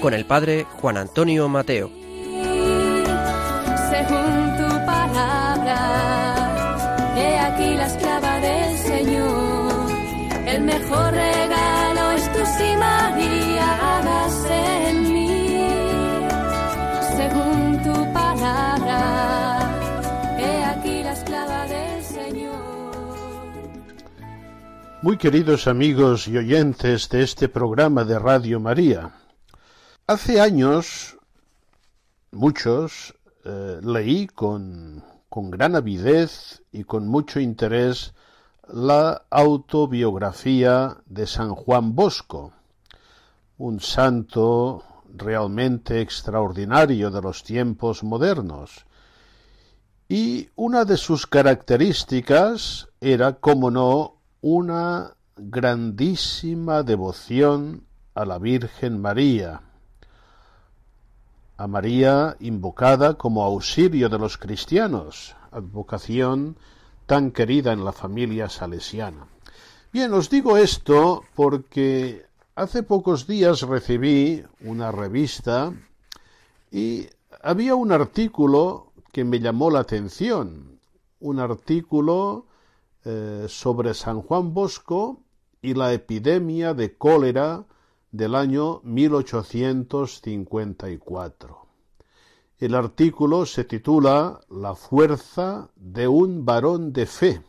[0.00, 1.90] Con el padre Juan Antonio Mateo.
[3.90, 5.78] según tu palabra.
[7.16, 9.90] He aquí la esclava del Señor.
[10.46, 15.58] El mejor regalo es tu sí, María, hágase en mí.
[17.16, 19.00] Según tu palabra.
[20.38, 22.54] He aquí la esclava del Señor.
[25.02, 29.10] Muy queridos amigos y oyentes de este programa de Radio María,
[30.06, 31.18] hace años,
[32.30, 38.14] muchos, eh, leí con, con gran avidez y con mucho interés
[38.68, 42.52] la autobiografía de San Juan Bosco,
[43.58, 48.86] un santo realmente extraordinario de los tiempos modernos.
[50.08, 59.62] Y una de sus características era, como no, una grandísima devoción a la Virgen María,
[61.56, 66.56] a María invocada como auxilio de los cristianos, advocación
[67.06, 69.26] tan querida en la familia salesiana.
[69.92, 75.72] Bien, os digo esto porque hace pocos días recibí una revista
[76.70, 77.08] y
[77.42, 80.80] había un artículo que me llamó la atención,
[81.20, 82.46] un artículo
[83.04, 85.20] eh, sobre San Juan Bosco
[85.62, 87.64] y la epidemia de cólera
[88.16, 91.66] del año 1854.
[92.58, 97.42] El artículo se titula La fuerza de un varón de fe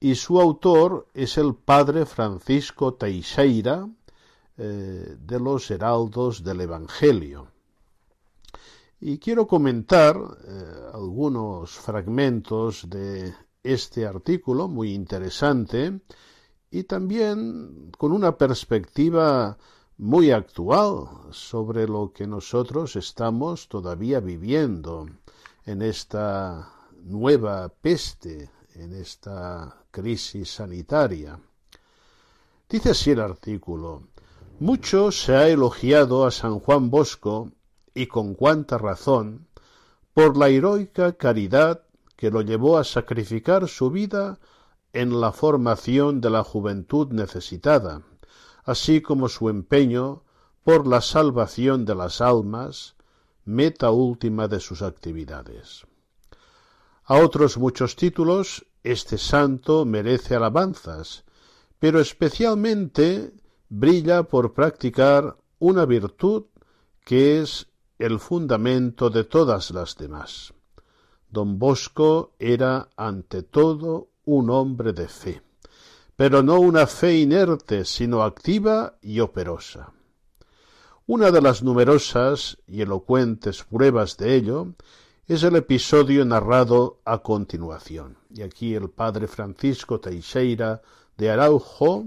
[0.00, 3.88] y su autor es el padre Francisco Teixeira
[4.56, 7.48] eh, de los Heraldos del Evangelio.
[9.00, 13.32] Y quiero comentar eh, algunos fragmentos de
[13.62, 16.00] este artículo muy interesante
[16.70, 19.56] y también con una perspectiva
[19.98, 25.06] muy actual sobre lo que nosotros estamos todavía viviendo
[25.66, 26.72] en esta
[27.02, 31.40] nueva peste, en esta crisis sanitaria.
[32.68, 34.04] Dice así el artículo,
[34.60, 37.50] mucho se ha elogiado a San Juan Bosco,
[37.92, 39.48] y con cuánta razón,
[40.14, 41.82] por la heroica caridad
[42.16, 44.38] que lo llevó a sacrificar su vida
[44.92, 48.02] en la formación de la juventud necesitada,
[48.68, 50.24] así como su empeño
[50.62, 52.96] por la salvación de las almas,
[53.46, 55.86] meta última de sus actividades.
[57.04, 61.24] A otros muchos títulos, este santo merece alabanzas,
[61.78, 63.32] pero especialmente
[63.70, 66.44] brilla por practicar una virtud
[67.06, 67.68] que es
[67.98, 70.52] el fundamento de todas las demás.
[71.30, 75.47] Don Bosco era ante todo un hombre de fe
[76.18, 79.92] pero no una fe inerte, sino activa y operosa.
[81.06, 84.74] Una de las numerosas y elocuentes pruebas de ello
[85.28, 88.16] es el episodio narrado a continuación.
[88.34, 90.82] Y aquí el padre Francisco Teixeira
[91.16, 92.06] de Araujo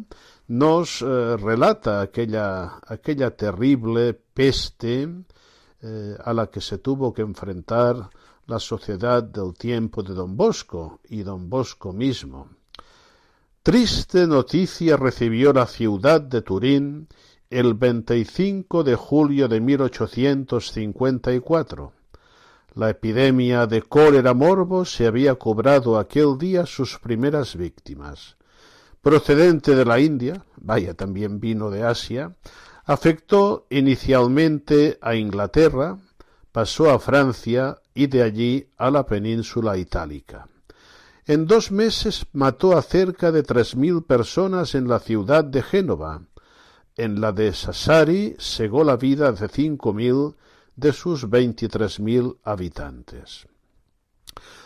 [0.50, 5.08] nos eh, relata aquella, aquella terrible peste
[5.82, 8.10] eh, a la que se tuvo que enfrentar
[8.46, 12.50] la sociedad del tiempo de don Bosco y don Bosco mismo.
[13.64, 17.08] Triste noticia recibió la ciudad de Turín
[17.52, 21.94] el 25 de julio de 1854.
[22.74, 28.36] La epidemia de cólera morbo se había cobrado aquel día sus primeras víctimas.
[29.00, 32.36] Procedente de la India, vaya también vino de Asia,
[32.84, 36.00] afectó inicialmente a Inglaterra,
[36.52, 40.48] pasó a Francia y de allí a la península itálica.
[41.32, 46.24] En dos meses mató a cerca de tres mil personas en la ciudad de Génova.
[46.98, 50.36] En la de Sassari segó la vida de cinco mil
[50.76, 53.48] de sus veintitrés mil habitantes.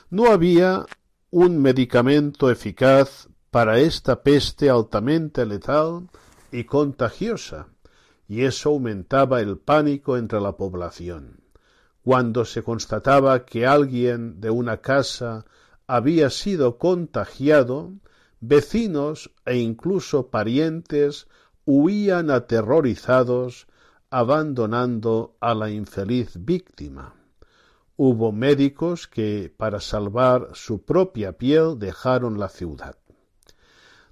[0.10, 0.88] No había
[1.30, 6.10] un medicamento eficaz para esta peste altamente letal
[6.52, 7.68] y contagiosa,
[8.28, 11.42] y eso aumentaba el pánico entre la población.
[12.04, 15.46] Cuando se constataba que alguien de una casa
[15.88, 17.94] había sido contagiado,
[18.40, 21.28] vecinos e incluso parientes
[21.66, 23.68] huían aterrorizados
[24.10, 27.16] abandonando a la infeliz víctima.
[27.98, 32.98] Hubo médicos que, para salvar su propia piel, dejaron la ciudad.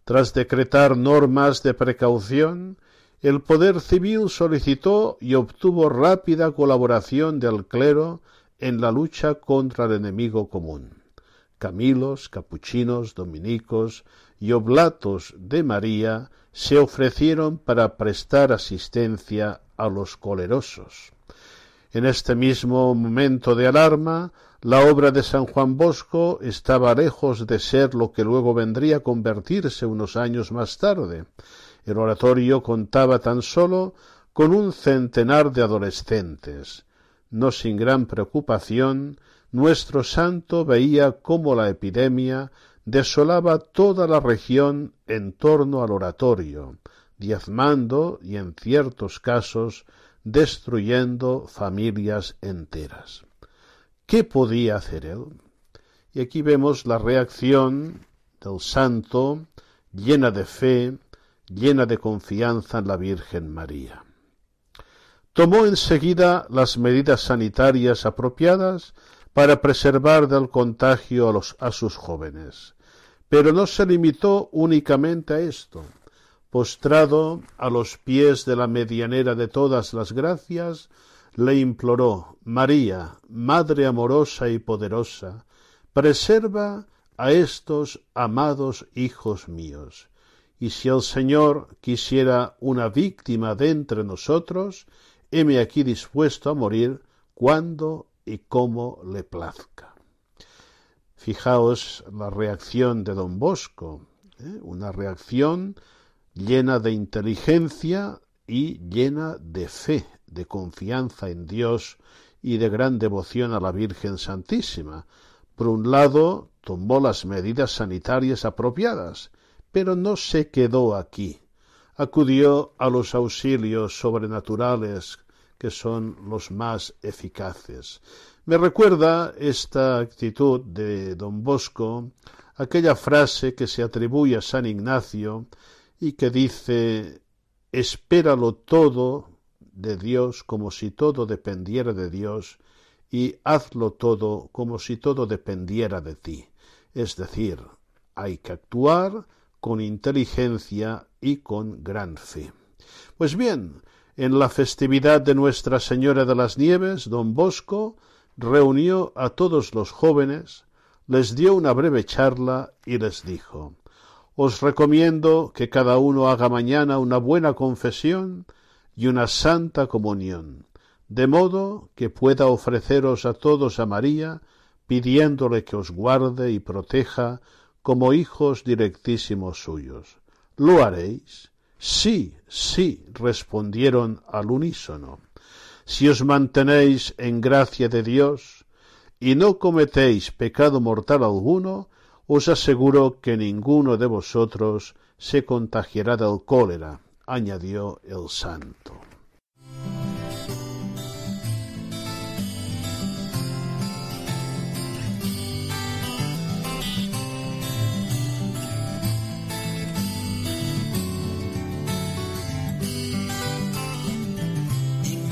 [0.06, 2.78] Tras decretar normas de precaución,
[3.22, 8.22] el poder civil solicitó y obtuvo rápida colaboración del clero
[8.60, 11.03] en la lucha contra el enemigo común.
[11.63, 14.04] Camilos, capuchinos, dominicos
[14.38, 21.13] y oblatos de María se ofrecieron para prestar asistencia a los colerosos.
[21.94, 27.60] En este mismo momento de alarma, la obra de San Juan Bosco estaba lejos de
[27.60, 31.24] ser lo que luego vendría a convertirse unos años más tarde.
[31.86, 33.94] El oratorio contaba tan solo
[34.33, 36.83] con un centenar de adolescentes.
[37.30, 39.18] No sin gran preocupación,
[39.54, 42.52] nuestro santo veía cómo la epidemia
[42.86, 46.78] desolaba toda la región en torno al oratorio,
[47.20, 49.86] diezmando y en ciertos casos
[50.24, 53.26] destruyendo familias enteras.
[54.08, 55.26] ¿Qué podía hacer él?
[56.14, 58.08] Y aquí vemos la reacción
[58.42, 59.46] del santo
[59.94, 60.98] llena de fe,
[61.48, 64.04] llena de confianza en la Virgen María.
[65.34, 68.94] Tomó enseguida las medidas sanitarias apropiadas
[69.34, 72.76] para preservar del contagio a, los, sus jóvenes.
[73.30, 75.84] Pero no se limitó únicamente a esto.
[76.52, 80.90] Postrado a los pies de la medianera de todas las gracias,
[81.34, 85.46] le imploró María, Madre amorosa y poderosa,
[85.94, 86.86] preserva
[87.18, 90.10] a estos amados hijos míos.
[90.60, 94.86] Y si el Señor quisiera una víctima de entre nosotros,
[95.32, 97.02] heme aquí dispuesto a morir
[97.34, 99.94] cuando y como le plazca.
[101.16, 104.08] Fijaos la reacción de don Bosco,
[104.40, 104.60] ¿eh?
[104.62, 105.75] una reacción
[106.34, 111.98] llena de inteligencia y llena de fe, de confianza en Dios
[112.42, 115.08] y de gran devoción a la Virgen Santísima.
[115.56, 119.31] Por un lado, tomó las medidas sanitarias apropiadas,
[119.72, 121.40] pero no se quedó aquí.
[121.96, 125.20] Acudió a los auxilios sobrenaturales
[125.63, 128.01] que son los más eficaces.
[128.44, 132.12] Me recuerda esta actitud de don Bosco
[132.57, 135.45] aquella frase que se atribuye a San Ignacio
[136.01, 137.21] y que dice
[137.71, 139.30] espéralo todo
[139.60, 142.57] de Dios como si todo dependiera de Dios
[143.10, 146.45] y hazlo todo como si todo dependiera de ti.
[146.94, 147.57] Es decir,
[148.15, 149.27] hay que actuar
[149.62, 152.51] con inteligencia y con gran fe.
[153.18, 153.81] Pues bien,
[154.15, 157.95] en la festividad de Nuestra Señora de las Nieves, don Bosco
[158.38, 160.65] reunió a todos los jóvenes,
[161.07, 163.74] les dio una breve charla y les dijo
[164.36, 168.45] Os recomiendo que cada uno haga mañana una buena confesión
[168.95, 170.68] y una santa comunión,
[171.07, 174.42] de modo que pueda ofreceros a todos a María,
[174.88, 177.42] pidiéndole que os guarde y proteja
[177.81, 180.18] como hijos directísimos suyos.
[180.56, 181.53] ¿Lo haréis?
[181.86, 185.20] Sí, sí, respondieron al unísono.
[185.84, 188.63] Si os mantenéis en gracia de Dios
[189.20, 191.90] y no cometéis pecado mortal alguno,
[192.25, 199.12] os aseguro que ninguno de vosotros se contagiará del cólera, añadió el santo.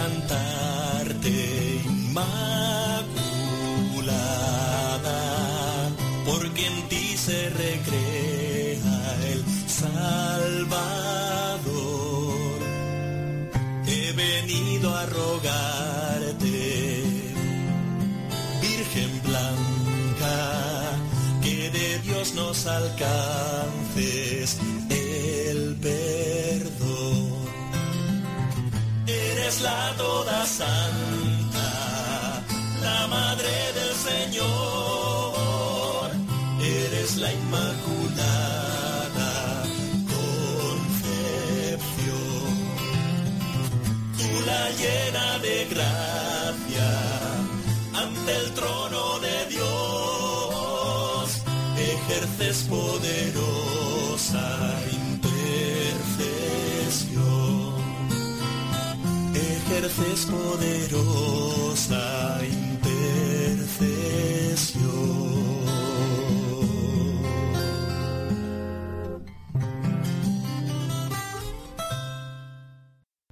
[0.00, 1.28] Cantarte,
[1.84, 2.79] Inmaculada,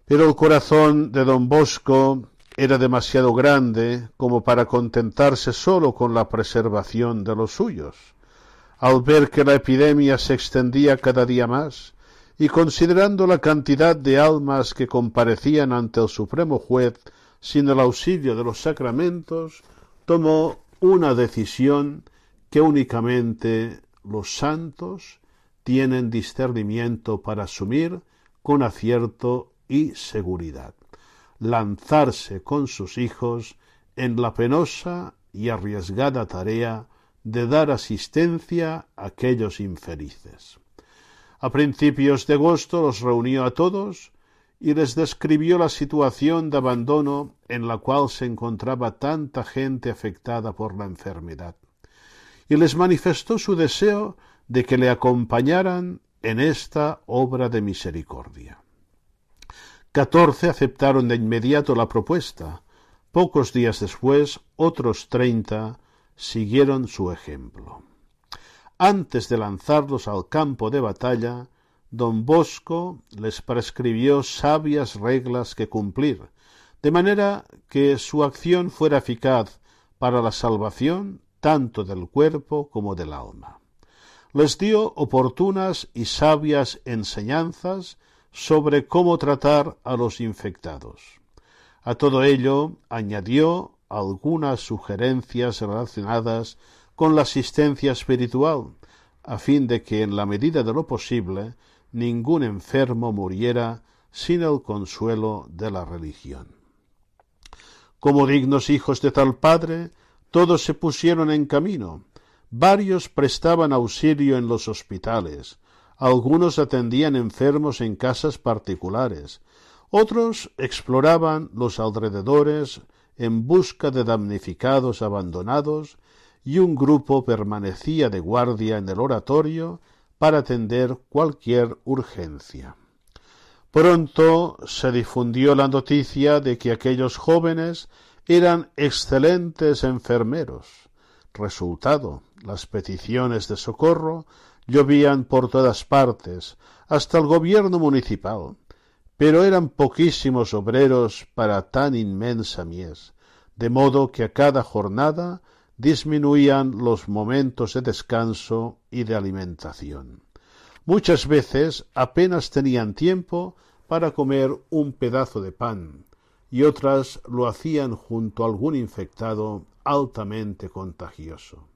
[0.08, 2.22] Pero el corazón de don Bosco
[2.56, 7.94] era demasiado grande como para contentarse solo con la preservación de los suyos.
[8.78, 11.92] Al ver que la epidemia se extendía cada día más,
[12.38, 16.94] y considerando la cantidad de almas que comparecían ante el Supremo Juez
[17.40, 19.62] sin el auxilio de los sacramentos,
[20.06, 22.02] tomó una decisión
[22.48, 25.20] que únicamente los santos
[25.64, 28.00] tienen discernimiento para asumir
[28.42, 30.74] con acierto y seguridad,
[31.38, 33.56] lanzarse con sus hijos
[33.96, 36.86] en la penosa y arriesgada tarea
[37.24, 40.58] de dar asistencia a aquellos infelices.
[41.40, 44.12] A principios de agosto los reunió a todos
[44.60, 50.52] y les describió la situación de abandono en la cual se encontraba tanta gente afectada
[50.52, 51.54] por la enfermedad,
[52.48, 54.16] y les manifestó su deseo
[54.48, 58.58] de que le acompañaran en esta obra de misericordia.
[59.98, 62.62] Catorce aceptaron de inmediato la propuesta.
[63.10, 65.80] Pocos días después, otros treinta
[66.14, 67.82] siguieron su ejemplo.
[68.78, 71.48] Antes de lanzarlos al campo de batalla,
[71.90, 76.30] don Bosco les prescribió sabias reglas que cumplir,
[76.80, 79.58] de manera que su acción fuera eficaz
[79.98, 83.58] para la salvación tanto del cuerpo como del alma.
[84.32, 87.98] Les dio oportunas y sabias enseñanzas
[88.32, 91.20] sobre cómo tratar a los infectados.
[91.82, 96.58] A todo ello añadió algunas sugerencias relacionadas
[96.94, 98.74] con la asistencia espiritual,
[99.22, 101.54] a fin de que en la medida de lo posible
[101.92, 106.48] ningún enfermo muriera sin el consuelo de la religión.
[108.00, 109.90] Como dignos hijos de tal padre,
[110.30, 112.04] todos se pusieron en camino.
[112.50, 115.58] Varios prestaban auxilio en los hospitales,
[115.98, 119.40] algunos atendían enfermos en casas particulares,
[119.90, 122.80] otros exploraban los alrededores
[123.16, 125.98] en busca de damnificados abandonados
[126.44, 129.80] y un grupo permanecía de guardia en el oratorio
[130.18, 132.76] para atender cualquier urgencia.
[133.70, 137.88] Pronto se difundió la noticia de que aquellos jóvenes
[138.26, 140.66] eran excelentes enfermeros.
[141.34, 144.26] Resultado, las peticiones de socorro
[144.68, 146.56] llovían por todas partes,
[146.86, 148.56] hasta el gobierno municipal,
[149.16, 153.14] pero eran poquísimos obreros para tan inmensa mies,
[153.56, 155.42] de modo que a cada jornada
[155.78, 160.22] disminuían los momentos de descanso y de alimentación.
[160.84, 163.56] Muchas veces apenas tenían tiempo
[163.88, 166.04] para comer un pedazo de pan,
[166.50, 171.68] y otras lo hacían junto a algún infectado altamente contagioso.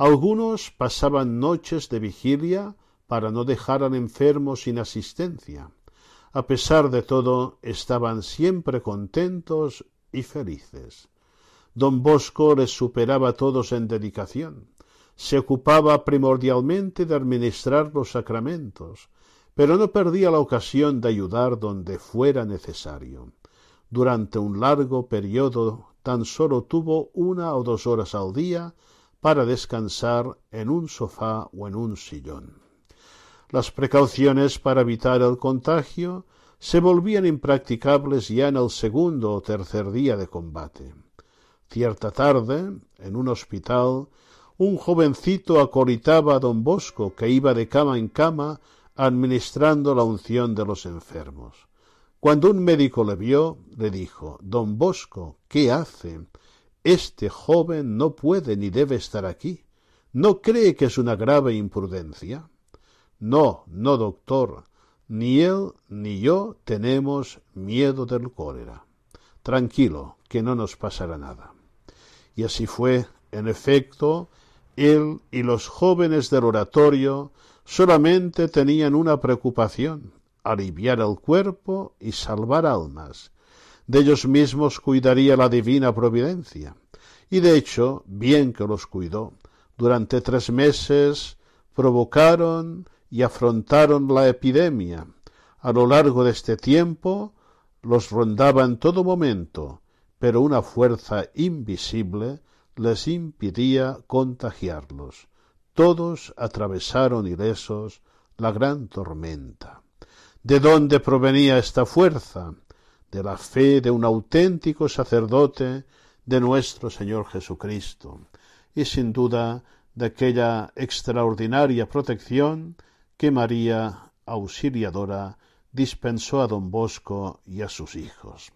[0.00, 2.74] Algunos pasaban noches de vigilia
[3.06, 5.72] para no dejar al enfermo sin asistencia.
[6.32, 11.10] A pesar de todo, estaban siempre contentos y felices.
[11.74, 14.68] Don Bosco les superaba a todos en dedicación.
[15.16, 19.10] Se ocupaba primordialmente de administrar los sacramentos,
[19.54, 23.34] pero no perdía la ocasión de ayudar donde fuera necesario.
[23.90, 28.74] Durante un largo periodo tan solo tuvo una o dos horas al día
[29.20, 32.60] para descansar en un sofá o en un sillón.
[33.50, 36.24] Las precauciones para evitar el contagio
[36.58, 40.94] se volvían impracticables ya en el segundo o tercer día de combate.
[41.68, 44.08] Cierta tarde, en un hospital,
[44.58, 48.60] un jovencito acolitaba a don Bosco, que iba de cama en cama
[48.94, 51.56] administrando la unción de los enfermos.
[52.20, 56.20] Cuando un médico le vio, le dijo Don Bosco, ¿qué hace?
[56.84, 59.64] Este joven no puede ni debe estar aquí.
[60.12, 62.48] ¿No cree que es una grave imprudencia?
[63.18, 64.64] No, no, doctor.
[65.06, 68.86] Ni él ni yo tenemos miedo del cólera.
[69.42, 71.52] Tranquilo, que no nos pasará nada.
[72.34, 74.28] Y así fue, en efecto,
[74.76, 77.32] él y los jóvenes del oratorio
[77.64, 80.12] solamente tenían una preocupación,
[80.44, 83.32] aliviar el cuerpo y salvar almas
[83.90, 86.76] de ellos mismos cuidaría la divina providencia.
[87.28, 89.32] Y de hecho, bien que los cuidó,
[89.76, 91.38] durante tres meses
[91.74, 95.08] provocaron y afrontaron la epidemia.
[95.58, 97.34] A lo largo de este tiempo
[97.82, 99.82] los rondaba en todo momento,
[100.20, 102.42] pero una fuerza invisible
[102.76, 105.26] les impidía contagiarlos.
[105.74, 108.02] Todos atravesaron ilesos
[108.36, 109.82] la gran tormenta.
[110.44, 112.54] ¿De dónde provenía esta fuerza?
[113.10, 115.84] De la fe de un auténtico sacerdote
[116.24, 118.20] de nuestro Señor Jesucristo,
[118.74, 119.62] y sin duda
[119.94, 122.76] de aquella extraordinaria protección
[123.16, 125.38] que María Auxiliadora
[125.72, 128.52] dispensó a don Bosco y a sus hijos.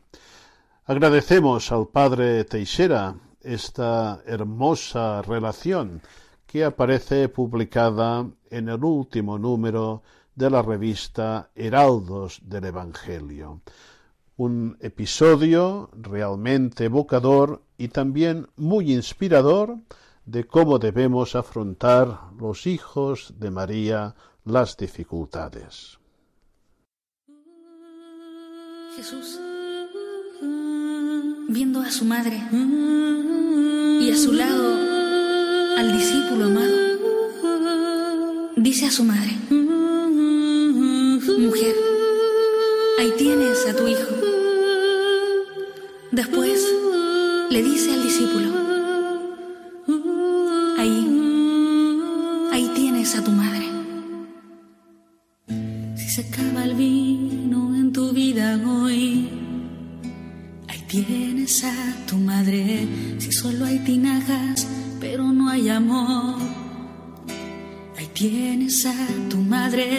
[0.87, 6.00] Agradecemos al padre Teixeira esta hermosa relación
[6.46, 10.02] que aparece publicada en el último número
[10.35, 13.61] de la revista Heraldos del Evangelio
[14.37, 19.79] un episodio realmente evocador y también muy inspirador
[20.27, 25.99] de cómo debemos afrontar los hijos de María las dificultades.
[28.97, 29.40] Jesús,
[31.49, 32.40] viendo a su madre
[34.01, 34.77] y a su lado
[35.79, 36.75] al discípulo amado,
[38.57, 39.33] dice a su madre,
[41.38, 41.93] mujer,
[42.98, 44.14] ahí tienes a tu hijo.
[46.11, 46.61] Después
[47.50, 48.50] le dice al discípulo,
[50.78, 52.00] ahí,
[52.52, 53.68] ahí tienes a tu madre.
[55.96, 59.28] Si se acaba el vino en tu vida hoy,
[60.68, 62.87] ahí tienes a tu madre.
[63.18, 64.66] Si solo hay tinajas,
[65.00, 66.37] pero no hay amor.
[67.96, 68.94] Ahí tienes a
[69.28, 69.98] tu madre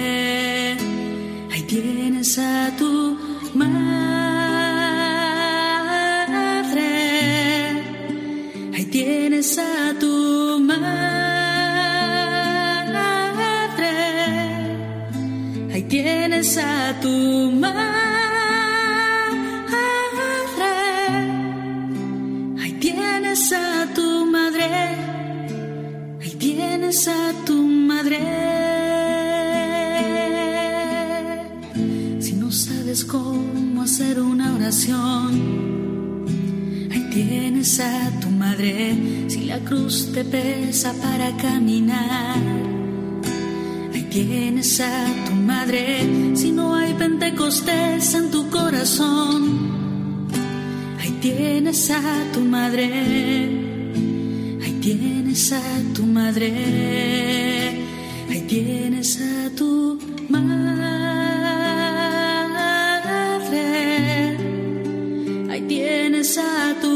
[39.71, 42.35] cruz te pesa para caminar,
[43.93, 46.35] ahí tienes a tu madre.
[46.35, 50.19] Si no hay pentecostés en tu corazón,
[50.99, 52.03] ahí tienes a
[52.33, 52.89] tu madre
[54.81, 55.61] tienes a
[55.93, 56.51] tu madre,
[58.29, 60.97] ahí tienes a tu madre,
[65.51, 66.90] ahí tienes a tu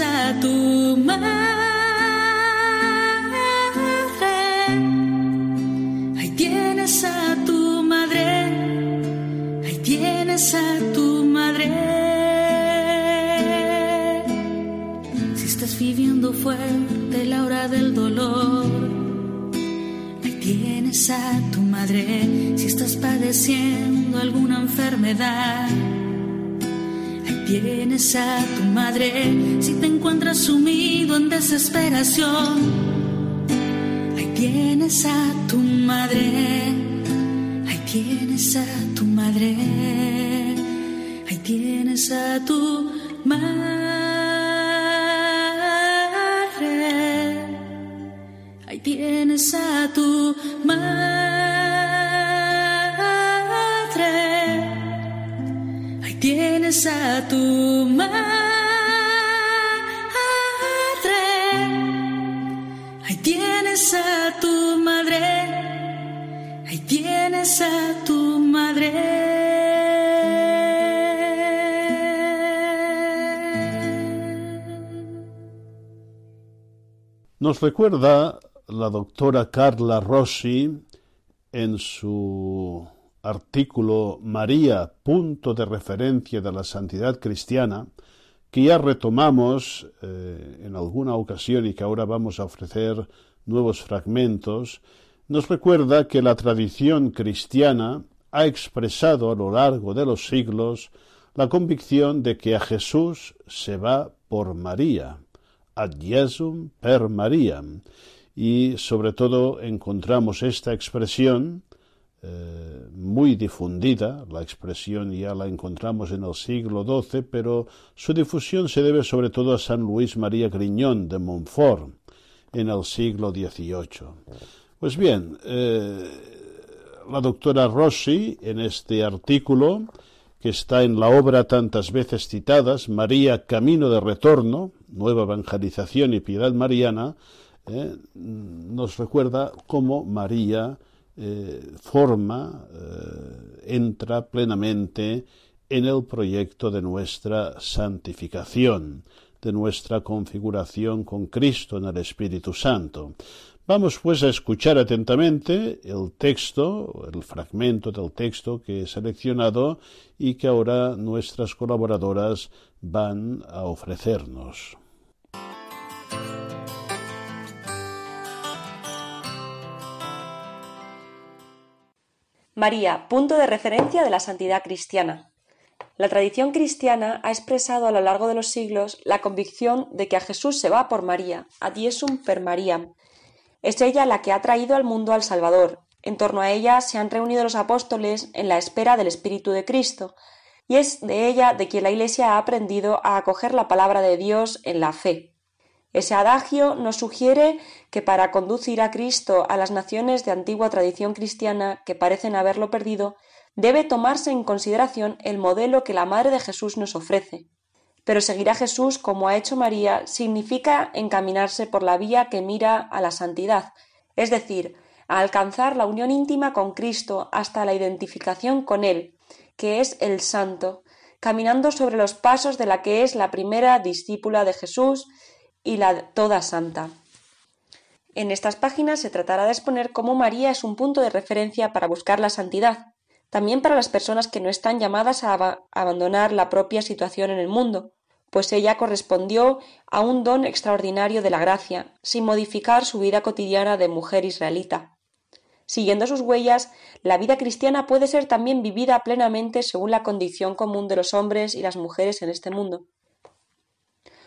[0.00, 1.26] a tu madre,
[6.18, 8.26] ahí tienes a tu madre,
[9.64, 11.06] ahí tienes a tu
[15.78, 18.66] viviendo fuerte la hora del dolor.
[20.24, 25.85] Ahí tienes a tu madre si estás padeciendo alguna enfermedad.
[27.46, 29.12] Tienes a tu madre
[29.60, 32.58] si te encuentras sumido en desesperación.
[34.16, 36.74] Ahí tienes a tu madre,
[37.68, 39.56] ahí tienes a tu madre,
[41.28, 42.90] ahí tienes a tu
[43.24, 43.46] madre,
[48.66, 51.05] ahí tienes a tu madre.
[56.84, 58.10] A tu madre,
[63.04, 65.24] ahí tienes a tu madre,
[66.66, 68.92] ahí tienes a tu madre.
[77.38, 80.70] Nos recuerda la doctora Carla Rossi
[81.52, 82.86] en su
[83.26, 87.86] artículo María, punto de referencia de la santidad cristiana,
[88.50, 93.08] que ya retomamos eh, en alguna ocasión y que ahora vamos a ofrecer
[93.44, 94.80] nuevos fragmentos,
[95.28, 100.90] nos recuerda que la tradición cristiana ha expresado a lo largo de los siglos
[101.34, 105.18] la convicción de que a Jesús se va por María,
[105.74, 107.82] ad Jesum per Mariam,
[108.34, 111.62] y sobre todo encontramos esta expresión
[112.28, 118.68] eh, muy difundida, la expresión ya la encontramos en el siglo XII, pero su difusión
[118.68, 121.90] se debe sobre todo a San Luis María Griñón de Montfort
[122.52, 124.08] en el siglo XVIII.
[124.80, 126.04] Pues bien, eh,
[127.08, 129.84] la doctora Rossi en este artículo
[130.40, 136.20] que está en la obra tantas veces citadas, María Camino de Retorno, Nueva Evangelización y
[136.20, 137.14] Piedad Mariana,
[137.68, 140.78] eh, nos recuerda cómo María
[141.16, 145.24] eh, forma, eh, entra plenamente
[145.68, 149.02] en el proyecto de nuestra santificación,
[149.40, 153.14] de nuestra configuración con Cristo en el Espíritu Santo.
[153.66, 159.80] Vamos pues a escuchar atentamente el texto, el fragmento del texto que he seleccionado
[160.18, 162.50] y que ahora nuestras colaboradoras
[162.80, 164.76] van a ofrecernos.
[172.58, 175.30] María, punto de referencia de la santidad cristiana.
[175.98, 180.16] La tradición cristiana ha expresado a lo largo de los siglos la convicción de que
[180.16, 182.94] a Jesús se va por María, Jesum per Mariam.
[183.60, 185.80] Es ella la que ha traído al mundo al Salvador.
[186.00, 189.66] En torno a ella se han reunido los apóstoles en la espera del Espíritu de
[189.66, 190.14] Cristo,
[190.66, 194.16] y es de ella de quien la Iglesia ha aprendido a acoger la palabra de
[194.16, 195.35] Dios en la fe.
[195.92, 197.58] Ese adagio nos sugiere
[197.90, 202.70] que para conducir a Cristo a las naciones de antigua tradición cristiana que parecen haberlo
[202.70, 203.16] perdido,
[203.54, 207.48] debe tomarse en consideración el modelo que la Madre de Jesús nos ofrece.
[208.04, 212.78] Pero seguir a Jesús como ha hecho María significa encaminarse por la vía que mira
[212.78, 213.72] a la santidad,
[214.14, 214.76] es decir,
[215.08, 219.16] a alcanzar la unión íntima con Cristo hasta la identificación con Él,
[219.56, 220.82] que es el Santo,
[221.20, 225.08] caminando sobre los pasos de la que es la primera discípula de Jesús
[225.66, 226.90] y la toda santa.
[228.14, 231.88] En estas páginas se tratará de exponer cómo María es un punto de referencia para
[231.88, 232.94] buscar la santidad,
[233.28, 237.38] también para las personas que no están llamadas a ab abandonar la propia situación en
[237.38, 237.92] el mundo,
[238.30, 239.58] pues ella correspondió
[239.90, 244.96] a un don extraordinario de la gracia, sin modificar su vida cotidiana de mujer israelita.
[245.66, 246.70] Siguiendo sus huellas,
[247.02, 251.56] la vida cristiana puede ser también vivida plenamente según la condición común de los hombres
[251.56, 252.86] y las mujeres en este mundo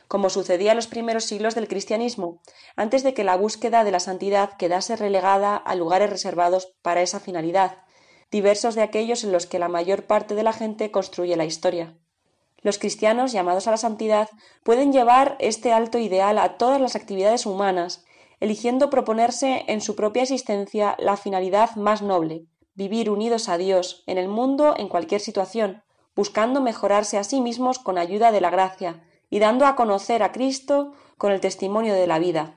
[0.09, 2.41] como sucedía en los primeros siglos del cristianismo,
[2.75, 7.19] antes de que la búsqueda de la santidad quedase relegada a lugares reservados para esa
[7.19, 7.83] finalidad,
[8.31, 11.95] diversos de aquellos en los que la mayor parte de la gente construye la historia.
[12.61, 14.29] Los cristianos llamados a la santidad
[14.63, 18.03] pueden llevar este alto ideal a todas las actividades humanas,
[18.39, 24.17] eligiendo proponerse en su propia existencia la finalidad más noble, vivir unidos a Dios en
[24.17, 25.83] el mundo en cualquier situación,
[26.15, 30.31] buscando mejorarse a sí mismos con ayuda de la gracia, y dando a conocer a
[30.31, 32.55] Cristo con el testimonio de la vida.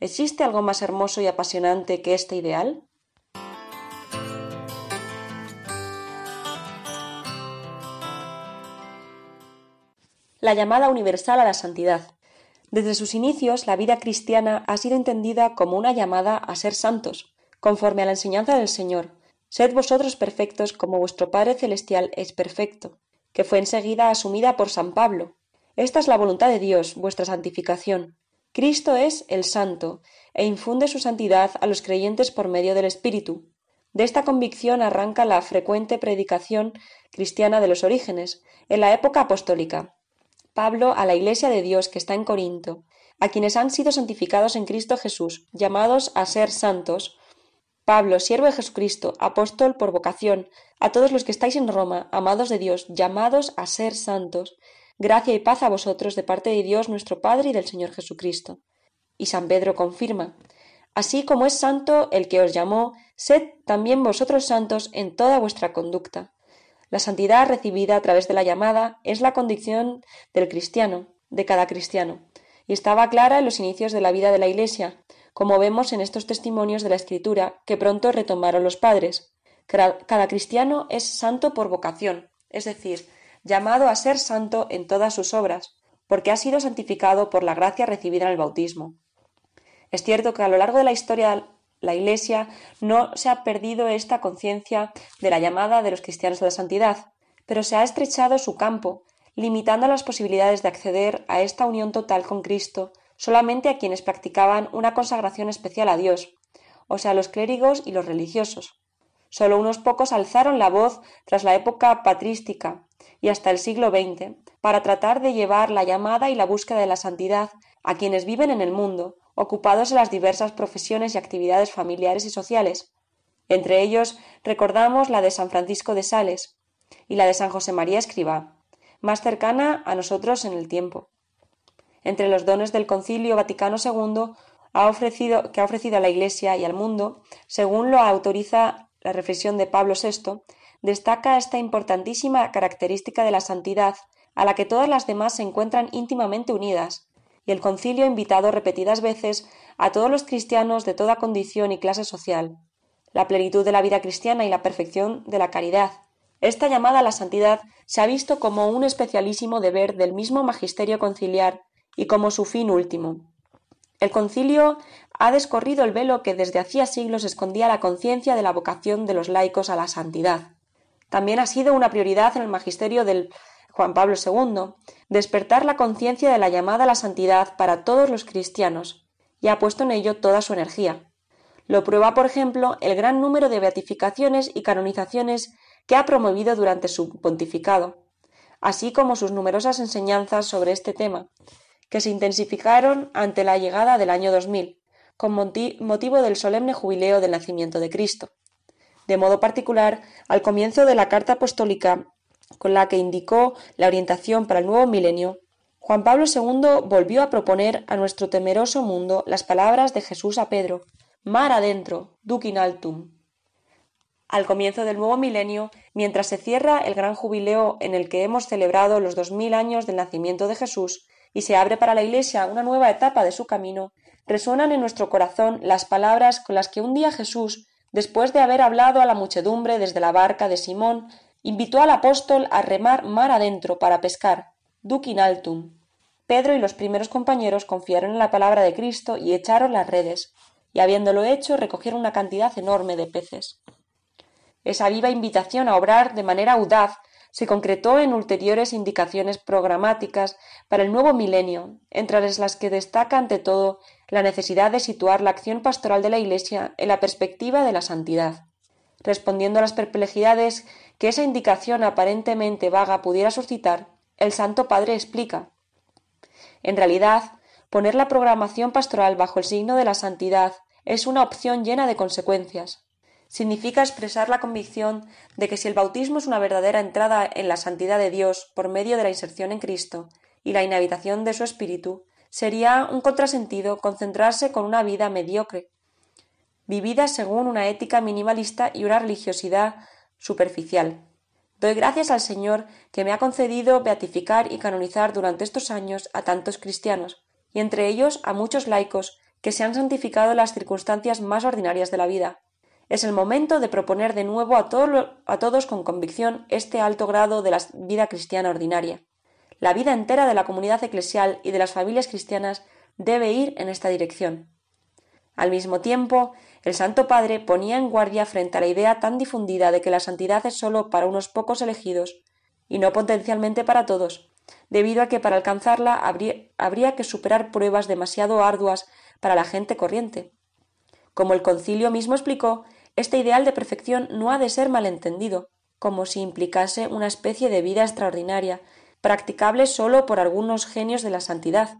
[0.00, 2.82] ¿Existe algo más hermoso y apasionante que este ideal?
[10.40, 12.12] La llamada universal a la santidad.
[12.70, 17.34] Desde sus inicios, la vida cristiana ha sido entendida como una llamada a ser santos,
[17.60, 19.10] conforme a la enseñanza del Señor.
[19.48, 22.98] Sed vosotros perfectos como vuestro Padre Celestial es perfecto,
[23.32, 25.34] que fue enseguida asumida por San Pablo,
[25.78, 28.16] esta es la voluntad de Dios, vuestra santificación.
[28.52, 30.02] Cristo es el Santo,
[30.34, 33.46] e infunde su santidad a los creyentes por medio del Espíritu.
[33.92, 36.72] De esta convicción arranca la frecuente predicación
[37.12, 39.94] cristiana de los orígenes, en la época apostólica.
[40.52, 42.82] Pablo a la Iglesia de Dios que está en Corinto,
[43.20, 47.18] a quienes han sido santificados en Cristo Jesús, llamados a ser santos,
[47.84, 50.48] Pablo, siervo de Jesucristo, apóstol por vocación,
[50.80, 54.58] a todos los que estáis en Roma, amados de Dios, llamados a ser santos,
[55.00, 58.58] Gracia y paz a vosotros de parte de Dios nuestro Padre y del Señor Jesucristo.
[59.16, 60.36] Y San Pedro confirma
[60.92, 65.72] Así como es santo el que os llamó, sed también vosotros santos en toda vuestra
[65.72, 66.34] conducta.
[66.90, 71.68] La santidad recibida a través de la llamada es la condición del cristiano, de cada
[71.68, 72.26] cristiano,
[72.66, 76.00] y estaba clara en los inicios de la vida de la Iglesia, como vemos en
[76.00, 79.32] estos testimonios de la Escritura que pronto retomaron los padres.
[79.66, 83.08] Cada cristiano es santo por vocación, es decir,
[83.48, 85.74] llamado a ser santo en todas sus obras,
[86.06, 88.94] porque ha sido santificado por la gracia recibida en el bautismo.
[89.90, 91.48] Es cierto que a lo largo de la historia
[91.80, 92.48] la Iglesia
[92.80, 97.12] no se ha perdido esta conciencia de la llamada de los cristianos a la santidad,
[97.46, 99.02] pero se ha estrechado su campo,
[99.34, 104.68] limitando las posibilidades de acceder a esta unión total con Cristo solamente a quienes practicaban
[104.72, 106.34] una consagración especial a Dios,
[106.86, 108.80] o sea, los clérigos y los religiosos.
[109.30, 112.84] Solo unos pocos alzaron la voz tras la época patrística
[113.20, 116.86] y hasta el siglo XX para tratar de llevar la llamada y la búsqueda de
[116.86, 117.50] la santidad
[117.82, 122.30] a quienes viven en el mundo, ocupados en las diversas profesiones y actividades familiares y
[122.30, 122.92] sociales.
[123.48, 126.58] Entre ellos recordamos la de San Francisco de Sales
[127.06, 128.56] y la de San José María Escribá,
[129.00, 131.10] más cercana a nosotros en el tiempo.
[132.02, 134.32] Entre los dones del Concilio Vaticano II
[134.72, 139.12] ha ofrecido, que ha ofrecido a la Iglesia y al mundo, según lo autoriza la
[139.12, 140.42] reflexión de Pablo VI,
[140.82, 143.96] destaca esta importantísima característica de la santidad,
[144.34, 147.08] a la que todas las demás se encuentran íntimamente unidas,
[147.44, 151.78] y el concilio ha invitado repetidas veces a todos los cristianos de toda condición y
[151.78, 152.58] clase social,
[153.12, 155.90] la plenitud de la vida cristiana y la perfección de la caridad.
[156.40, 160.98] Esta llamada a la santidad se ha visto como un especialísimo deber del mismo magisterio
[160.98, 161.62] conciliar
[161.96, 163.16] y como su fin último.
[163.98, 164.78] El concilio
[165.18, 169.14] ha descorrido el velo que desde hacía siglos escondía la conciencia de la vocación de
[169.14, 170.52] los laicos a la santidad.
[171.10, 173.30] También ha sido una prioridad en el magisterio del
[173.72, 174.74] Juan Pablo II
[175.08, 179.08] despertar la conciencia de la llamada a la santidad para todos los cristianos,
[179.40, 181.04] y ha puesto en ello toda su energía.
[181.66, 185.52] Lo prueba, por ejemplo, el gran número de beatificaciones y canonizaciones
[185.86, 188.04] que ha promovido durante su pontificado,
[188.60, 191.28] así como sus numerosas enseñanzas sobre este tema,
[191.88, 194.78] que se intensificaron ante la llegada del año 2000,
[195.18, 198.30] con motivo del solemne jubileo del nacimiento de Cristo.
[199.08, 202.06] De modo particular, al comienzo de la carta apostólica
[202.58, 205.40] con la que indicó la orientación para el nuevo milenio,
[205.80, 210.48] Juan Pablo II volvió a proponer a nuestro temeroso mundo las palabras de Jesús a
[210.48, 210.82] Pedro,
[211.24, 213.10] mar adentro, duc in altum.
[214.28, 218.46] Al comienzo del nuevo milenio, mientras se cierra el gran jubileo en el que hemos
[218.46, 222.46] celebrado los dos mil años del nacimiento de Jesús y se abre para la Iglesia
[222.46, 223.92] una nueva etapa de su camino,
[224.28, 228.60] resuenan en nuestro corazón las palabras con las que un día Jesús, después de haber
[228.60, 231.08] hablado a la muchedumbre desde la barca de Simón,
[231.42, 235.74] invitó al apóstol a remar mar adentro para pescar, duc in altum.
[236.26, 240.34] Pedro y los primeros compañeros confiaron en la palabra de Cristo y echaron las redes,
[240.74, 243.62] y habiéndolo hecho recogieron una cantidad enorme de peces.
[244.64, 246.98] Esa viva invitación a obrar de manera audaz
[247.30, 250.36] se concretó en ulteriores indicaciones programáticas
[250.68, 255.30] para el nuevo milenio, entre las que destaca ante todo la necesidad de situar la
[255.30, 258.46] acción pastoral de la Iglesia en la perspectiva de la santidad.
[259.00, 260.66] Respondiendo a las perplejidades
[260.98, 265.50] que esa indicación aparentemente vaga pudiera suscitar, el Santo Padre explica.
[266.62, 267.32] En realidad,
[267.70, 271.96] poner la programación pastoral bajo el signo de la santidad es una opción llena de
[271.96, 272.87] consecuencias.
[273.28, 277.58] Significa expresar la convicción de que si el bautismo es una verdadera entrada en la
[277.58, 280.08] santidad de Dios por medio de la inserción en Cristo
[280.42, 285.70] y la inhabitación de su espíritu, sería un contrasentido concentrarse con una vida mediocre,
[286.66, 289.76] vivida según una ética minimalista y una religiosidad
[290.18, 291.04] superficial.
[291.58, 296.22] Doy gracias al Señor que me ha concedido beatificar y canonizar durante estos años a
[296.22, 301.20] tantos cristianos, y entre ellos a muchos laicos que se han santificado en las circunstancias
[301.20, 302.40] más ordinarias de la vida.
[302.88, 307.50] Es el momento de proponer de nuevo a, todos con convicción este alto grado de
[307.50, 309.02] la vida cristiana ordinaria.
[309.60, 312.64] La vida entera de la comunidad eclesial y de las familias cristianas
[312.96, 314.48] debe ir en esta dirección.
[315.36, 316.32] Al mismo tiempo,
[316.64, 320.00] el Santo Padre ponía en guardia frente a la idea tan difundida de que la
[320.00, 322.22] santidad es sólo para unos pocos elegidos
[322.68, 324.32] y no potencialmente para todos,
[324.70, 328.88] debido a que para alcanzarla habría, que superar pruebas demasiado arduas
[329.20, 330.32] para la gente corriente.
[331.14, 332.64] Como el concilio mismo explicó,
[332.98, 337.62] este ideal de perfección no ha de ser malentendido, como si implicase una especie de
[337.62, 338.60] vida extraordinaria,
[339.00, 341.78] practicable sólo por algunos genios de la santidad.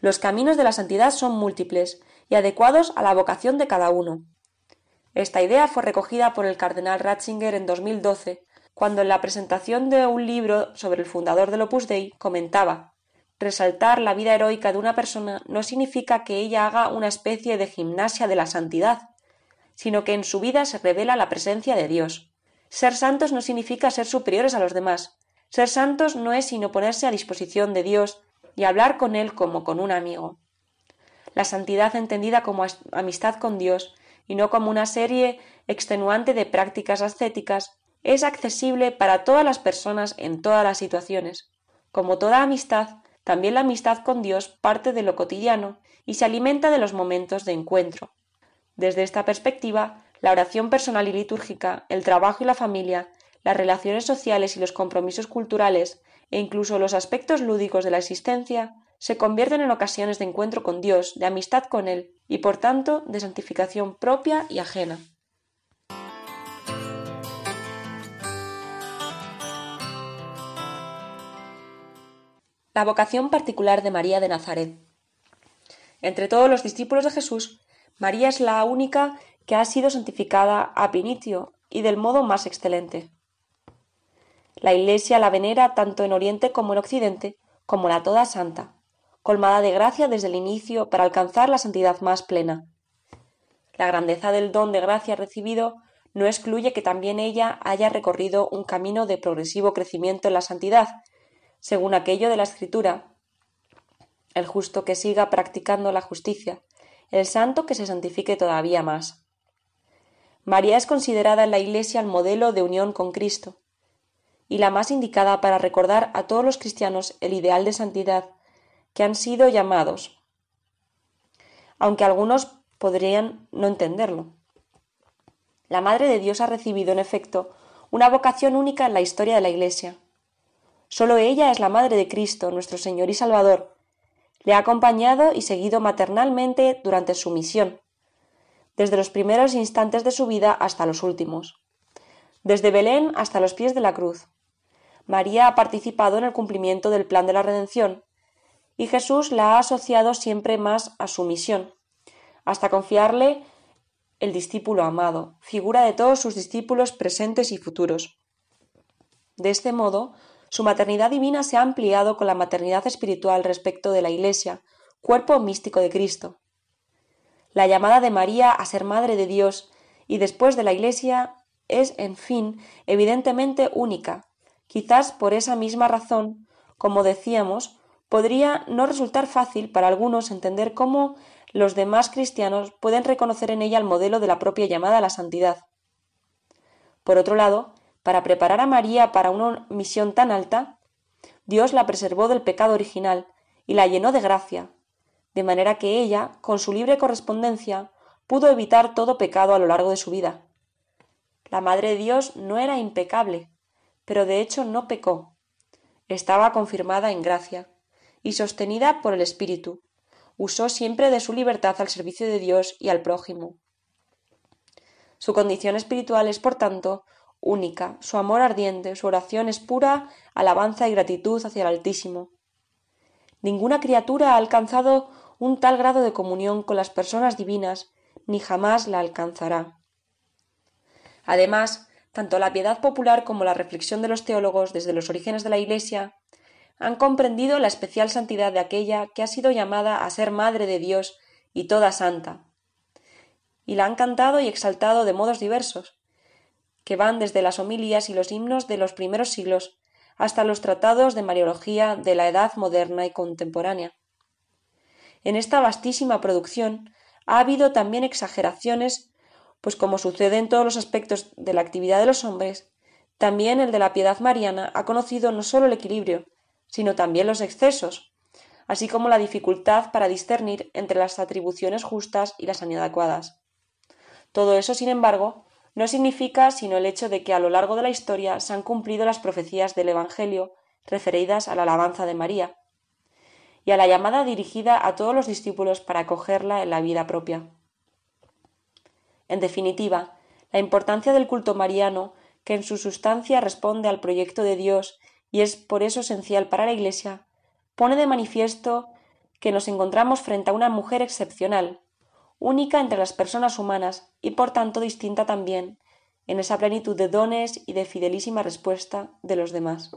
[0.00, 4.22] Los caminos de la santidad son múltiples, y adecuados a la vocación de cada uno.
[5.14, 10.06] Esta idea fue recogida por el cardenal Ratzinger en 2012, cuando en la presentación de
[10.06, 12.94] un libro sobre el fundador del Opus Dei comentaba
[13.40, 17.66] Resaltar la vida heroica de una persona no significa que ella haga una especie de
[17.66, 19.10] gimnasia de la santidad,
[19.78, 22.32] sino que en su vida se revela la presencia de Dios.
[22.68, 25.20] Ser santos no significa ser superiores a los demás.
[25.50, 28.20] Ser santos no es sino ponerse a disposición de Dios
[28.56, 30.40] y hablar con Él como con un amigo.
[31.34, 33.94] La santidad entendida como amistad con Dios
[34.26, 35.38] y no como una serie
[35.68, 41.52] extenuante de prácticas ascéticas es accesible para todas las personas en todas las situaciones.
[41.92, 46.72] Como toda amistad, también la amistad con Dios parte de lo cotidiano y se alimenta
[46.72, 48.10] de los momentos de encuentro.
[48.78, 53.08] Desde esta perspectiva, la oración personal y litúrgica, el trabajo y la familia,
[53.42, 58.76] las relaciones sociales y los compromisos culturales, e incluso los aspectos lúdicos de la existencia,
[58.98, 63.02] se convierten en ocasiones de encuentro con Dios, de amistad con Él y, por tanto,
[63.06, 65.00] de santificación propia y ajena.
[72.74, 74.78] La vocación particular de María de Nazaret.
[76.00, 77.60] Entre todos los discípulos de Jesús,
[77.98, 83.10] María es la única que ha sido santificada a pinitio y del modo más excelente.
[84.54, 88.74] La Iglesia la venera tanto en Oriente como en Occidente como la toda santa,
[89.22, 92.66] colmada de gracia desde el inicio para alcanzar la santidad más plena.
[93.74, 95.76] La grandeza del don de gracia recibido
[96.14, 100.88] no excluye que también ella haya recorrido un camino de progresivo crecimiento en la santidad,
[101.60, 103.12] según aquello de la Escritura,
[104.34, 106.62] el justo que siga practicando la justicia,
[107.10, 109.24] el santo que se santifique todavía más.
[110.44, 113.56] María es considerada en la Iglesia el modelo de unión con Cristo,
[114.48, 118.30] y la más indicada para recordar a todos los cristianos el ideal de santidad
[118.94, 120.22] que han sido llamados,
[121.78, 124.26] aunque algunos podrían no entenderlo.
[125.68, 127.50] La Madre de Dios ha recibido, en efecto,
[127.90, 129.96] una vocación única en la historia de la Iglesia.
[130.88, 133.76] Sólo ella es la Madre de Cristo, nuestro Señor y Salvador,
[134.48, 137.82] le ha acompañado y seguido maternalmente durante su misión,
[138.78, 141.60] desde los primeros instantes de su vida hasta los últimos,
[142.44, 144.26] desde Belén hasta los pies de la cruz.
[145.04, 148.04] María ha participado en el cumplimiento del plan de la redención,
[148.78, 151.74] y Jesús la ha asociado siempre más a su misión,
[152.46, 153.44] hasta confiarle
[154.18, 158.18] el discípulo amado, figura de todos sus discípulos presentes y futuros.
[159.36, 160.14] De este modo,
[160.50, 164.62] su maternidad divina se ha ampliado con la maternidad espiritual respecto de la Iglesia,
[165.00, 166.38] cuerpo místico de Cristo.
[167.52, 169.70] La llamada de María a ser Madre de Dios
[170.06, 171.34] y después de la Iglesia
[171.68, 174.26] es, en fin, evidentemente única.
[174.66, 181.16] Quizás por esa misma razón, como decíamos, podría no resultar fácil para algunos entender cómo
[181.52, 185.10] los demás cristianos pueden reconocer en ella el modelo de la propia llamada a la
[185.10, 185.66] santidad.
[187.04, 187.74] Por otro lado,
[188.08, 190.78] para preparar a María para una misión tan alta,
[191.44, 193.26] Dios la preservó del pecado original
[193.66, 194.70] y la llenó de gracia,
[195.34, 197.92] de manera que ella, con su libre correspondencia,
[198.26, 200.40] pudo evitar todo pecado a lo largo de su vida.
[201.50, 203.50] La Madre de Dios no era impecable,
[204.06, 205.36] pero de hecho no pecó.
[206.08, 207.68] Estaba confirmada en gracia
[208.22, 209.82] y sostenida por el Espíritu.
[210.38, 213.58] Usó siempre de su libertad al servicio de Dios y al prójimo.
[215.18, 217.04] Su condición espiritual es, por tanto,
[217.40, 222.30] única, su amor ardiente, su oración es pura alabanza y gratitud hacia el Altísimo.
[223.40, 227.92] Ninguna criatura ha alcanzado un tal grado de comunión con las personas divinas,
[228.26, 229.78] ni jamás la alcanzará.
[231.24, 235.50] Además, tanto la piedad popular como la reflexión de los teólogos desde los orígenes de
[235.50, 236.16] la Iglesia
[236.78, 240.78] han comprendido la especial santidad de aquella que ha sido llamada a ser Madre de
[240.78, 241.18] Dios
[241.52, 242.44] y toda santa,
[243.66, 245.97] y la han cantado y exaltado de modos diversos,
[246.88, 249.76] que van desde las homilías y los himnos de los primeros siglos
[250.16, 253.92] hasta los tratados de Mariología de la edad moderna y contemporánea.
[255.22, 256.94] En esta vastísima producción
[257.26, 259.12] ha habido también exageraciones,
[259.60, 262.72] pues como sucede en todos los aspectos de la actividad de los hombres,
[263.18, 266.24] también el de la piedad mariana ha conocido no sólo el equilibrio,
[266.68, 268.14] sino también los excesos,
[268.66, 273.42] así como la dificultad para discernir entre las atribuciones justas y las inadecuadas.
[274.32, 275.44] Todo eso, sin embargo,
[275.78, 278.62] no significa sino el hecho de que a lo largo de la historia se han
[278.62, 282.56] cumplido las profecías del Evangelio referidas a la alabanza de María
[283.64, 287.48] y a la llamada dirigida a todos los discípulos para acogerla en la vida propia.
[289.28, 290.16] En definitiva,
[290.50, 292.12] la importancia del culto mariano,
[292.42, 294.98] que en su sustancia responde al proyecto de Dios
[295.30, 297.24] y es por eso esencial para la Iglesia,
[297.76, 298.88] pone de manifiesto
[299.38, 301.78] que nos encontramos frente a una mujer excepcional,
[302.38, 305.78] única entre las personas humanas y por tanto distinta también
[306.26, 309.90] en esa plenitud de dones y de fidelísima respuesta de los demás.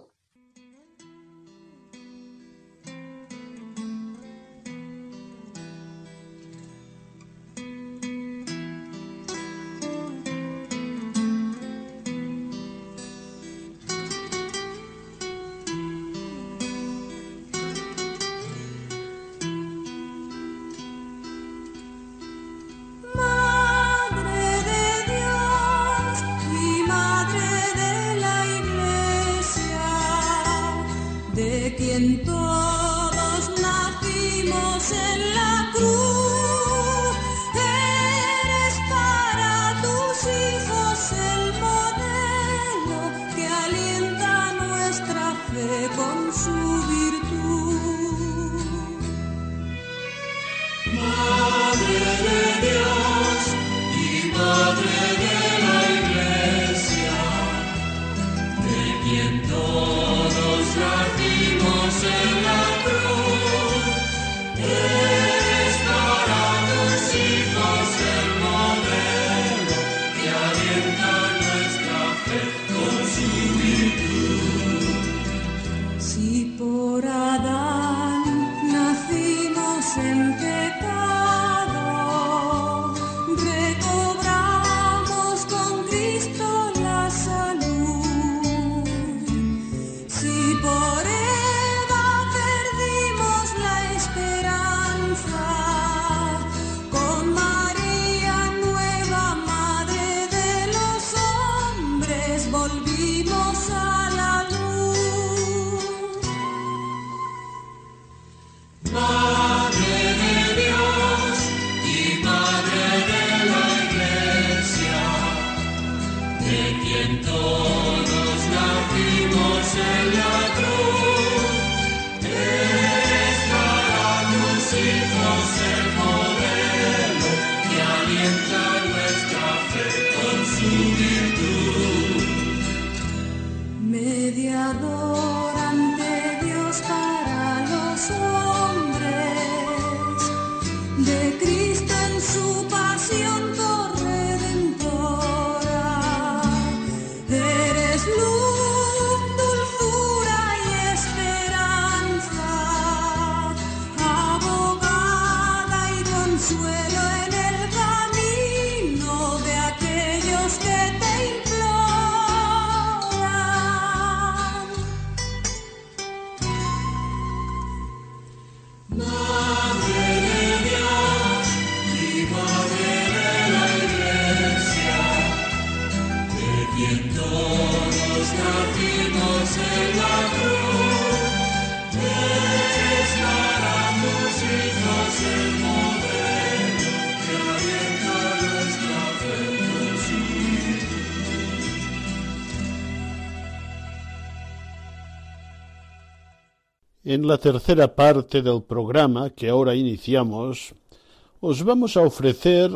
[197.04, 200.74] En la tercera parte del programa que ahora iniciamos,
[201.40, 202.72] os vamos a ofrecer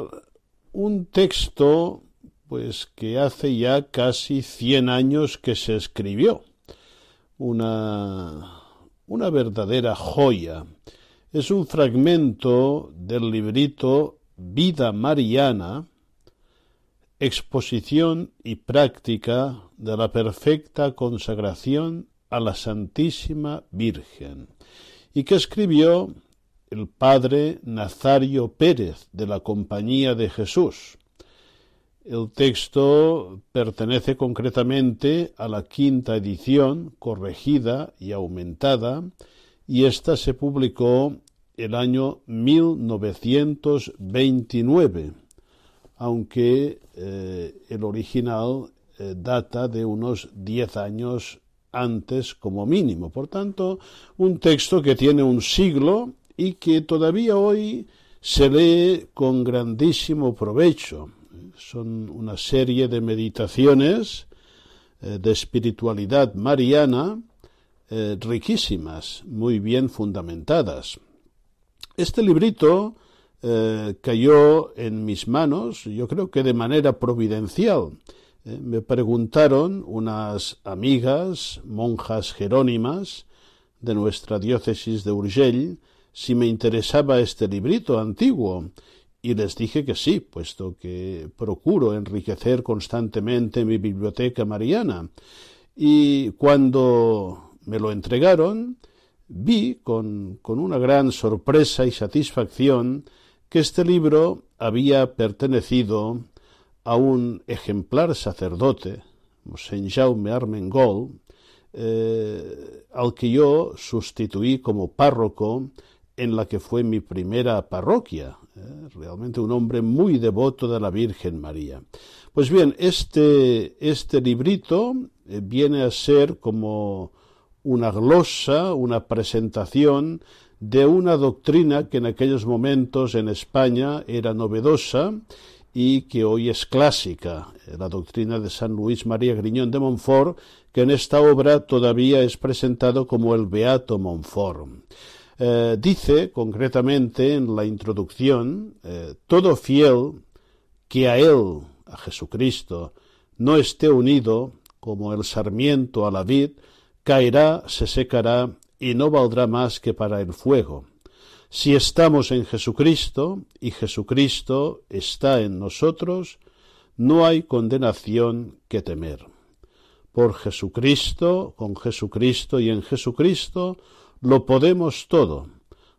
[0.72, 2.02] un texto
[2.48, 6.44] pues que hace ya casi 100 años que se escribió.
[7.38, 8.66] Una
[9.08, 10.66] una verdadera joya.
[11.32, 15.88] Es un fragmento del librito Vida Mariana,
[17.20, 24.48] exposición y práctica de la perfecta consagración a la Santísima Virgen,
[25.14, 26.14] y que escribió
[26.70, 30.98] el padre Nazario Pérez de la Compañía de Jesús.
[32.04, 39.04] El texto pertenece concretamente a la quinta edición, corregida y aumentada,
[39.68, 41.16] y ésta se publicó
[41.58, 45.14] el año 1929,
[45.98, 51.40] aunque eh, el original eh, data de unos diez años
[51.76, 53.10] antes como mínimo.
[53.10, 53.80] Por tanto,
[54.18, 57.86] un texto que tiene un siglo y que todavía hoy
[58.22, 61.10] se lee con grandísimo provecho.
[61.58, 64.28] Son una serie de meditaciones
[65.02, 67.20] eh, de espiritualidad mariana
[67.90, 71.00] eh, riquísimas, muy bien fundamentadas.
[71.96, 72.96] Este librito
[73.42, 77.92] eh, cayó en mis manos, yo creo que de manera providencial.
[78.46, 83.26] Eh, me preguntaron unas amigas, monjas jerónimas
[83.82, 85.80] de nuestra diócesis de Urgell,
[86.14, 88.70] si me interesaba este librito antiguo,
[89.22, 95.10] y les dije que sí, puesto que procuro enriquecer constantemente mi biblioteca mariana.
[95.76, 98.78] Y cuando me lo entregaron,
[99.28, 103.06] vi con, con una gran sorpresa y satisfacción
[103.50, 106.22] que este libro había pertenecido
[106.86, 109.02] a un ejemplar sacerdote,
[109.44, 111.10] Mosén Jaume Armengol,
[111.74, 115.72] eh, al que yo sustituí como párroco
[116.16, 120.92] en la que fue mi primera parroquia, eh, realmente un hombre muy devoto de la
[120.92, 121.82] Virgen María.
[122.32, 124.94] Pues bien, este, este librito
[125.28, 127.12] eh, viene a ser como
[127.64, 130.24] una glosa, una presentación
[130.60, 135.14] de una doctrina que en aquellos momentos en España era novedosa
[135.78, 140.40] y que hoy es clásica, la doctrina de San Luis María Griñón de Montfort,
[140.72, 144.70] que en esta obra todavía es presentado como el Beato Montfort.
[145.38, 150.24] Eh, dice concretamente en la introducción, eh, todo fiel
[150.88, 152.94] que a él, a Jesucristo,
[153.38, 156.52] no esté unido, como el sarmiento a la vid,
[157.04, 158.50] caerá, se secará
[158.80, 160.86] y no valdrá más que para el fuego.
[161.50, 166.40] Si estamos en Jesucristo y Jesucristo está en nosotros,
[166.98, 169.26] no hay condenación que temer.
[170.12, 173.78] Por Jesucristo, con Jesucristo y en Jesucristo,
[174.22, 175.50] lo podemos todo,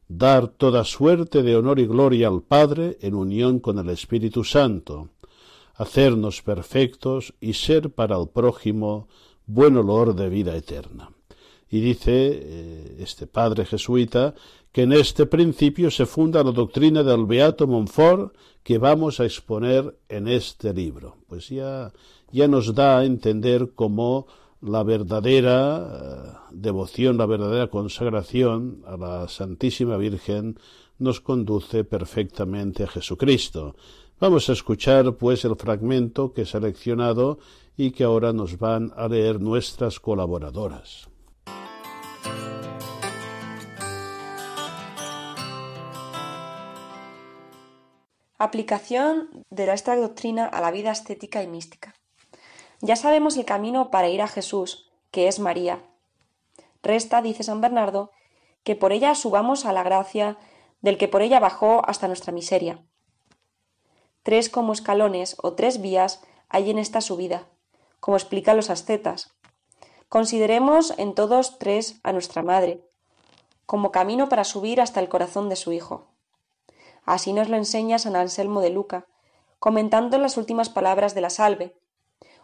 [0.09, 5.11] dar toda suerte de honor y gloria al Padre en unión con el Espíritu Santo,
[5.75, 9.09] hacernos perfectos y ser para el prójimo
[9.47, 11.11] buen olor de vida eterna.
[11.69, 14.35] Y dice eh, este padre jesuita
[14.77, 19.99] que en este principio se funda la doctrina del Beato Montfort que vamos a exponer
[20.07, 21.17] en este libro.
[21.29, 21.95] Pues ya,
[22.31, 24.27] ya nos da a entender cómo
[24.61, 30.59] la verdadera eh, devoción, la verdadera consagración a la Santísima Virgen
[30.99, 33.77] nos conduce perfectamente a Jesucristo.
[34.21, 37.39] Vamos a escuchar pues el fragmento que he seleccionado
[37.79, 41.09] y que ahora nos van a leer nuestras colaboradoras.
[48.39, 51.95] Aplicación de esta doctrina a la vida estética y mística.
[52.83, 55.83] Ya sabemos el camino para ir a Jesús, que es María.
[56.83, 58.11] Resta, dice San Bernardo,
[58.63, 60.37] que por ella subamos a la gracia
[60.83, 62.85] del que por ella bajó hasta nuestra miseria.
[64.23, 67.49] Tres como escalones o tres vías hay en esta subida,
[68.01, 69.35] como explican los ascetas.
[70.11, 72.83] Consideremos en todos tres a nuestra Madre,
[73.65, 76.16] como camino para subir hasta el corazón de su Hijo.
[77.07, 79.07] Así nos lo enseña San Anselmo de Luca,
[79.59, 81.77] comentando las últimas palabras de la salve.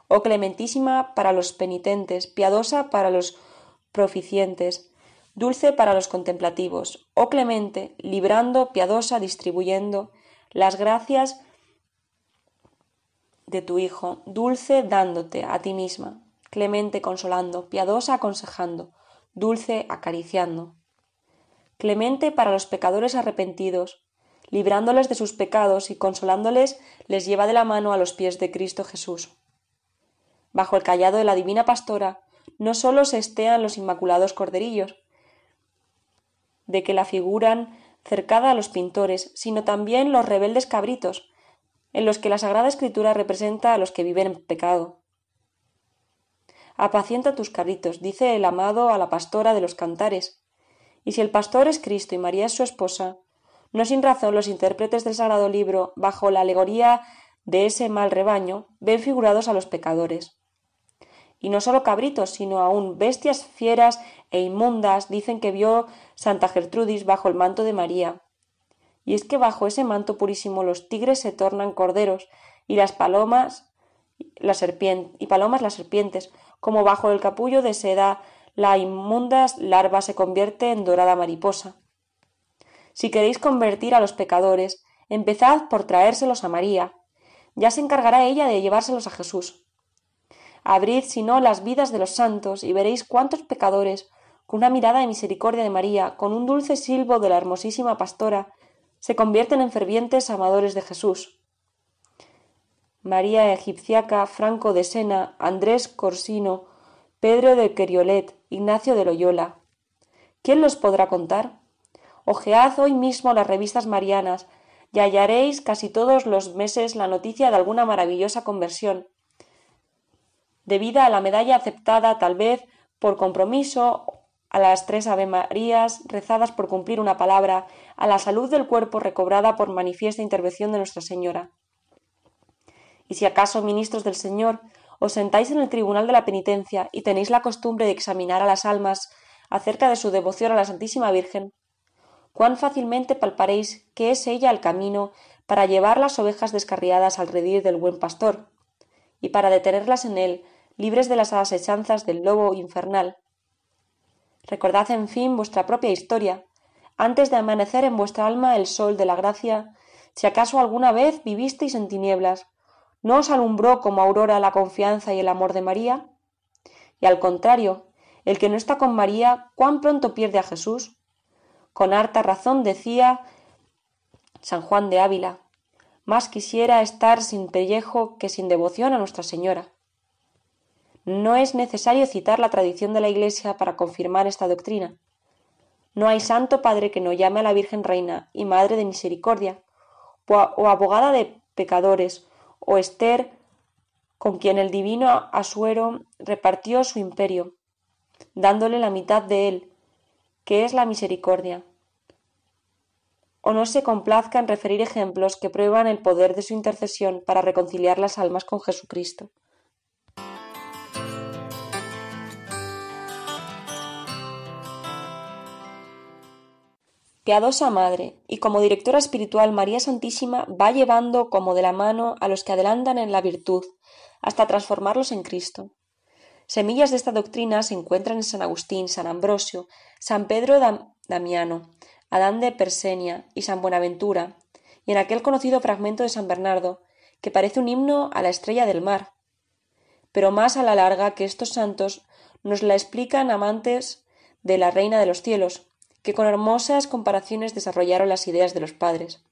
[0.08, 3.36] Oh clementísima para los penitentes, piadosa para los
[3.90, 4.92] proficientes,
[5.34, 7.10] dulce para los contemplativos.
[7.14, 10.12] Oh clemente, librando, piadosa, distribuyendo
[10.50, 11.40] las gracias
[13.46, 18.92] de tu Hijo, dulce dándote a ti misma, clemente consolando, piadosa aconsejando,
[19.34, 20.76] dulce acariciando.
[21.78, 24.04] Clemente para los pecadores arrepentidos,
[24.52, 28.50] librándoles de sus pecados y consolándoles, les lleva de la mano a los pies de
[28.50, 29.30] Cristo Jesús.
[30.52, 32.20] Bajo el callado de la divina pastora,
[32.58, 34.96] no sólo se estean los inmaculados corderillos,
[36.66, 41.32] de que la figuran cercada a los pintores, sino también los rebeldes cabritos,
[41.94, 44.98] en los que la Sagrada Escritura representa a los que viven en pecado.
[46.76, 50.42] Apacienta tus carritos, dice el amado a la pastora de los cantares.
[51.04, 53.16] Y si el pastor es Cristo y María es su esposa,
[53.72, 57.02] no sin razón los intérpretes del Sagrado Libro, bajo la alegoría
[57.44, 60.38] de ese mal rebaño, ven figurados a los pecadores.
[61.40, 64.00] Y no solo cabritos, sino aún bestias fieras
[64.30, 68.22] e inmundas dicen que vio Santa Gertrudis bajo el manto de María,
[69.04, 72.28] y es que bajo ese manto purísimo los tigres se tornan corderos
[72.66, 73.68] y las palomas
[74.36, 74.64] las
[75.18, 78.22] y palomas las serpientes, como bajo el capullo de seda
[78.54, 81.81] la inmunda larva se convierte en dorada mariposa.
[82.92, 86.94] Si queréis convertir a los pecadores, empezad por traérselos a María.
[87.54, 89.66] Ya se encargará ella de llevárselos a Jesús.
[90.64, 94.10] Abrid, si no, las vidas de los santos y veréis cuántos pecadores,
[94.46, 98.54] con una mirada de misericordia de María, con un dulce silbo de la hermosísima pastora,
[99.00, 101.40] se convierten en fervientes amadores de Jesús.
[103.02, 106.66] María Egipciaca, Franco de Sena, Andrés Corsino,
[107.18, 109.58] Pedro de Queriolet, Ignacio de Loyola.
[110.42, 111.61] ¿Quién los podrá contar?
[112.24, 114.46] Ojead hoy mismo las revistas marianas
[114.92, 119.08] y hallaréis casi todos los meses la noticia de alguna maravillosa conversión,
[120.64, 122.64] debida a la medalla aceptada tal vez
[122.98, 127.66] por compromiso a las tres Ave Marías rezadas por cumplir una palabra,
[127.96, 131.50] a la salud del cuerpo recobrada por manifiesta intervención de Nuestra Señora.
[133.08, 134.60] Y si acaso, ministros del Señor,
[134.98, 138.46] os sentáis en el tribunal de la penitencia y tenéis la costumbre de examinar a
[138.46, 139.10] las almas
[139.48, 141.52] acerca de su devoción a la Santísima Virgen,
[142.32, 145.12] cuán fácilmente palparéis que es ella el camino
[145.46, 148.48] para llevar las ovejas descarriadas al redil del buen pastor,
[149.20, 150.44] y para detenerlas en él,
[150.76, 153.18] libres de las asechanzas del lobo infernal,
[154.44, 156.44] Recordad, en fin, vuestra propia historia,
[156.96, 159.74] antes de amanecer en vuestra alma el sol de la gracia,
[160.14, 162.46] si acaso alguna vez vivisteis en tinieblas,
[163.02, 166.10] ¿no os alumbró como aurora la confianza y el amor de María?
[167.00, 167.86] Y al contrario,
[168.24, 170.96] El que no está con María, cuán pronto pierde a Jesús.
[171.72, 173.20] Con harta razón decía
[174.40, 175.38] San Juan de Ávila,
[176.04, 179.68] más quisiera estar sin pellejo que sin devoción a Nuestra Señora.
[181.04, 184.94] No es necesario citar la tradición de la Iglesia para confirmar esta doctrina.
[185.94, 189.58] No hay santo padre que no llame a la Virgen Reina y Madre de Misericordia,
[190.26, 192.26] o abogada de pecadores,
[192.60, 193.32] o Esther,
[194.18, 197.54] con quien el divino Asuero repartió su imperio,
[198.34, 199.71] dándole la mitad de él,
[200.44, 201.64] que es la misericordia.
[203.40, 207.42] O no se complazca en referir ejemplos que prueban el poder de su intercesión para
[207.42, 209.30] reconciliar las almas con Jesucristo.
[217.24, 222.26] Piadosa Madre, y como directora espiritual María Santísima va llevando como de la mano a
[222.26, 223.64] los que adelantan en la virtud,
[224.20, 225.70] hasta transformarlos en Cristo.
[226.54, 230.60] Semillas de esta doctrina se encuentran en San Agustín, San Ambrosio, San Pedro
[231.08, 231.70] Damiano,
[232.10, 234.36] Adán de Persenia y San Buenaventura,
[234.84, 236.82] y en aquel conocido fragmento de San Bernardo,
[237.22, 239.14] que parece un himno a la estrella del mar.
[240.12, 242.02] Pero más a la larga que estos santos
[242.42, 244.04] nos la explican amantes
[244.42, 245.70] de la Reina de los cielos,
[246.02, 249.24] que con hermosas comparaciones desarrollaron las ideas de los padres.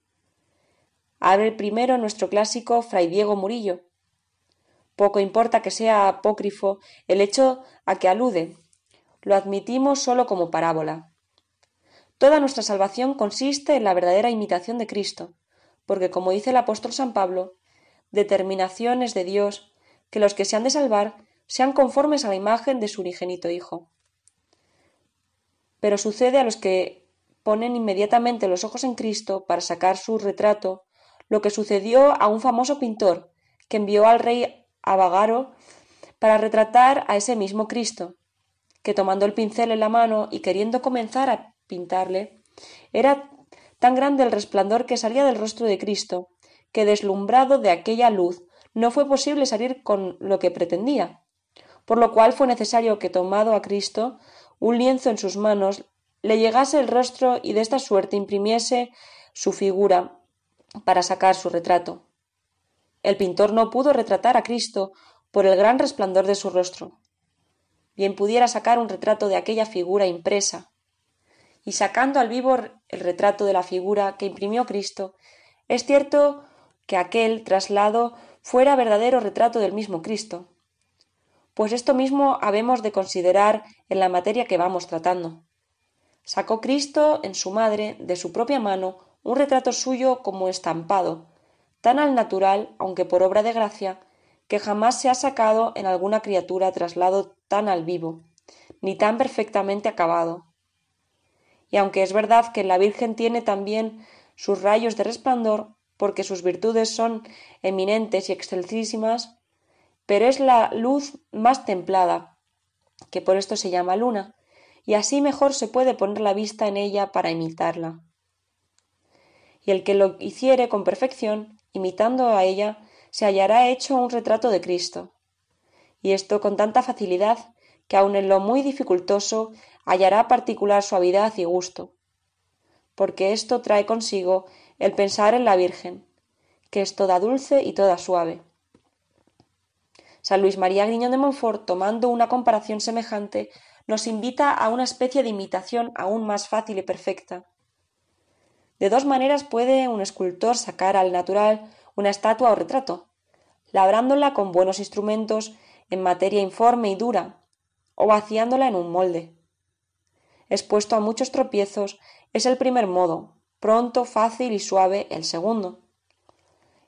[1.19, 3.83] Abre el primero nuestro clásico Fray Diego Murillo.
[5.01, 6.79] Poco importa que sea apócrifo
[7.09, 8.59] el hecho a que alude,
[9.23, 11.11] lo admitimos sólo como parábola.
[12.19, 15.33] Toda nuestra salvación consiste en la verdadera imitación de Cristo,
[15.87, 17.55] porque como dice el apóstol San Pablo,
[18.11, 19.73] determinación es de Dios
[20.11, 23.49] que los que se han de salvar sean conformes a la imagen de su unigénito
[23.49, 23.89] Hijo.
[25.81, 27.09] Pero sucede a los que
[27.43, 30.83] ponen inmediatamente los ojos en Cristo para sacar su retrato
[31.31, 33.33] lo que sucedió a un famoso pintor
[33.67, 35.53] que envió al rey Abagaro
[36.19, 38.15] para retratar a ese mismo Cristo,
[38.83, 42.43] que tomando el pincel en la mano y queriendo comenzar a pintarle,
[42.93, 43.31] era
[43.79, 46.29] tan grande el resplandor que salía del rostro de Cristo,
[46.73, 48.43] que deslumbrado de aquella luz
[48.75, 51.23] no fue posible salir con lo que pretendía,
[51.85, 54.19] por lo cual fue necesario que tomado a Cristo
[54.59, 55.85] un lienzo en sus manos,
[56.23, 58.93] le llegase el rostro y de esta suerte imprimiese
[59.33, 60.21] su figura
[60.85, 62.03] para sacar su retrato.
[63.03, 64.93] El pintor no pudo retratar a Cristo
[65.31, 66.99] por el gran resplandor de su rostro.
[67.97, 70.71] Bien pudiera sacar un retrato de aquella figura impresa.
[71.65, 72.57] Y sacando al vivo
[72.89, 75.15] el retrato de la figura que imprimió Cristo,
[75.69, 76.45] es cierto
[76.87, 80.49] que aquel traslado fuera verdadero retrato del mismo Cristo,
[81.55, 85.43] pues esto mismo habemos de considerar en la materia que vamos tratando.
[86.25, 91.30] Sacó Cristo en su madre, de su propia mano, un retrato suyo como estampado,
[91.81, 94.01] tan al natural, aunque por obra de gracia,
[94.49, 98.21] que jamás se ha sacado en alguna criatura traslado tan al vivo,
[98.81, 100.47] ni tan perfectamente acabado.
[101.71, 104.05] Y aunque es verdad que la Virgen tiene también
[104.35, 107.23] sus rayos de resplandor, porque sus virtudes son
[107.63, 109.39] eminentes y excelsísimas,
[110.07, 112.39] pero es la luz más templada,
[113.11, 114.35] que por esto se llama luna,
[114.85, 118.01] y así mejor se puede poner la vista en ella para imitarla.
[119.63, 122.79] Y el que lo hiciere con perfección, imitando a ella,
[123.11, 125.13] se hallará hecho un retrato de Cristo.
[126.03, 127.55] Y esto con tanta facilidad
[127.89, 129.53] que aun en lo muy dificultoso
[129.85, 131.93] hallará particular suavidad y gusto.
[132.95, 134.47] Porque esto trae consigo
[134.79, 136.07] el pensar en la Virgen,
[136.71, 138.43] que es toda dulce y toda suave.
[140.23, 143.51] San Luis María Griñón de Montfort, tomando una comparación semejante,
[143.87, 147.47] nos invita a una especie de imitación aún más fácil y perfecta.
[148.81, 153.07] De dos maneras puede un escultor sacar al natural una estatua o retrato,
[153.71, 155.55] labrándola con buenos instrumentos
[155.91, 157.45] en materia informe y dura,
[157.95, 159.33] o vaciándola en un molde.
[160.49, 162.01] Expuesto a muchos tropiezos
[162.33, 165.79] es el primer modo, pronto, fácil y suave el segundo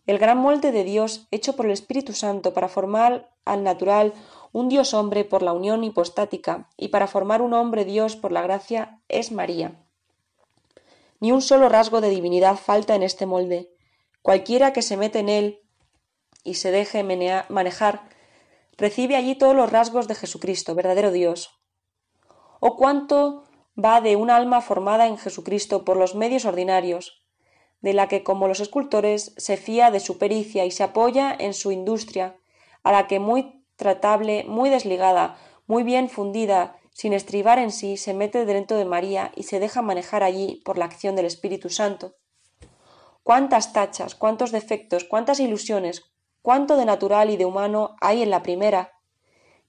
[0.07, 4.13] el gran molde de Dios hecho por el Espíritu Santo para formar al natural
[4.51, 8.43] un Dios hombre por la unión hipostática y para formar un hombre Dios por la
[8.43, 9.82] gracia es María.
[11.23, 13.71] Ni un solo rasgo de divinidad falta en este molde.
[14.23, 15.61] Cualquiera que se mete en él
[16.43, 17.05] y se deje
[17.49, 18.09] manejar,
[18.77, 21.63] recibe allí todos los rasgos de Jesucristo, verdadero Dios.
[22.59, 23.45] ¿O cuánto
[23.79, 27.23] va de un alma formada en Jesucristo por los medios ordinarios,
[27.83, 31.55] de la que como los escultores se fía de su pericia y se apoya en
[31.55, 32.37] su industria,
[32.83, 38.15] a la que muy tratable, muy desligada, muy bien fundida, sin estribar en sí, se
[38.15, 42.15] mete dentro de María y se deja manejar allí por la acción del Espíritu Santo.
[43.23, 46.05] Cuántas tachas, cuántos defectos, cuántas ilusiones,
[46.43, 48.93] cuánto de natural y de humano hay en la primera,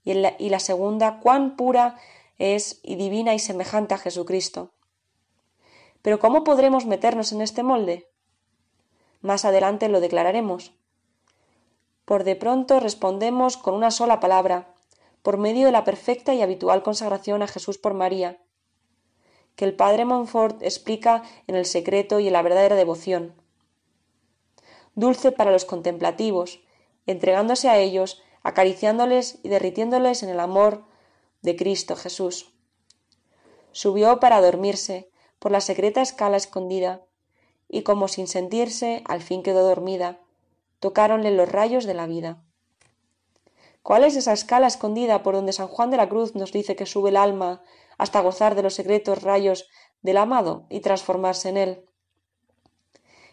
[0.03, 1.97] y, en la, la segunda, cuán pura
[2.37, 4.73] es y divina y semejante a Jesucristo.
[6.01, 8.09] Pero ¿cómo podremos meternos en este molde?
[9.21, 10.73] Más adelante lo declararemos.
[12.03, 14.72] Por de pronto respondemos con una sola palabra,
[15.23, 18.39] por medio de la perfecta y habitual consagración a Jesús por María,
[19.55, 23.33] que el padre Montfort explica en el secreto y en la verdadera devoción.
[24.95, 26.59] Dulce para los contemplativos,
[27.07, 30.83] entregándose a ellos, acariciándoles y derritiéndoles en el amor
[31.41, 32.53] de Cristo Jesús.
[33.71, 35.09] Subió para dormirse
[35.39, 37.05] por la secreta escala escondida,
[37.69, 40.19] y como sin sentirse, al fin quedó dormida,
[40.79, 42.42] tocáronle los rayos de la vida.
[43.83, 46.85] ¿Cuál es esa escala escondida por donde San Juan de la Cruz nos dice que
[46.85, 47.61] sube el alma
[47.97, 49.67] hasta gozar de los secretos rayos
[50.01, 51.85] del amado y transformarse en él?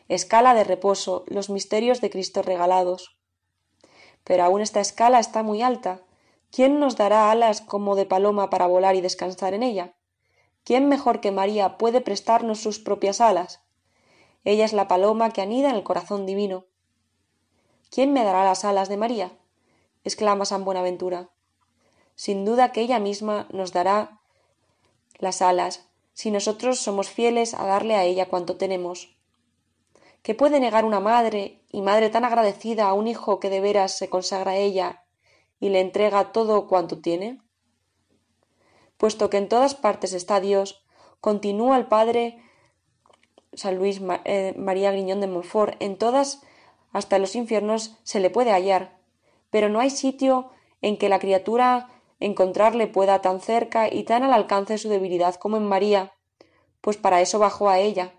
[0.09, 3.17] Escala de reposo, los misterios de Cristo regalados.
[4.25, 6.03] Pero aún esta escala está muy alta.
[6.51, 9.95] ¿Quién nos dará alas como de paloma para volar y descansar en ella?
[10.65, 13.63] ¿Quién mejor que María puede prestarnos sus propias alas?
[14.45, 16.67] Ella es la paloma que anida en el corazón divino.
[17.89, 19.40] ¿Quién me dará las alas de María?
[20.05, 21.31] Exclama San Buenaventura.
[22.15, 24.21] Sin duda que ella misma nos dará
[25.19, 29.17] las alas, si nosotros somos fieles a darle a ella cuanto tenemos.
[30.23, 33.97] ¿Qué puede negar una madre, y madre tan agradecida a un hijo que de veras
[33.97, 35.05] se consagra a ella
[35.61, 37.41] y le entrega todo cuanto tiene?
[38.99, 40.85] Puesto que en todas partes está Dios,
[41.21, 42.43] continúa el Padre
[43.55, 46.43] San Luis eh, María Griñón de Montfort, en todas
[46.93, 49.00] hasta los infiernos se le puede hallar,
[49.51, 51.89] pero no hay sitio en que la criatura
[52.21, 56.13] encontrarle pueda tan cerca y tan al alcance su debilidad como en María,
[56.81, 58.15] pues para eso bajó a ella.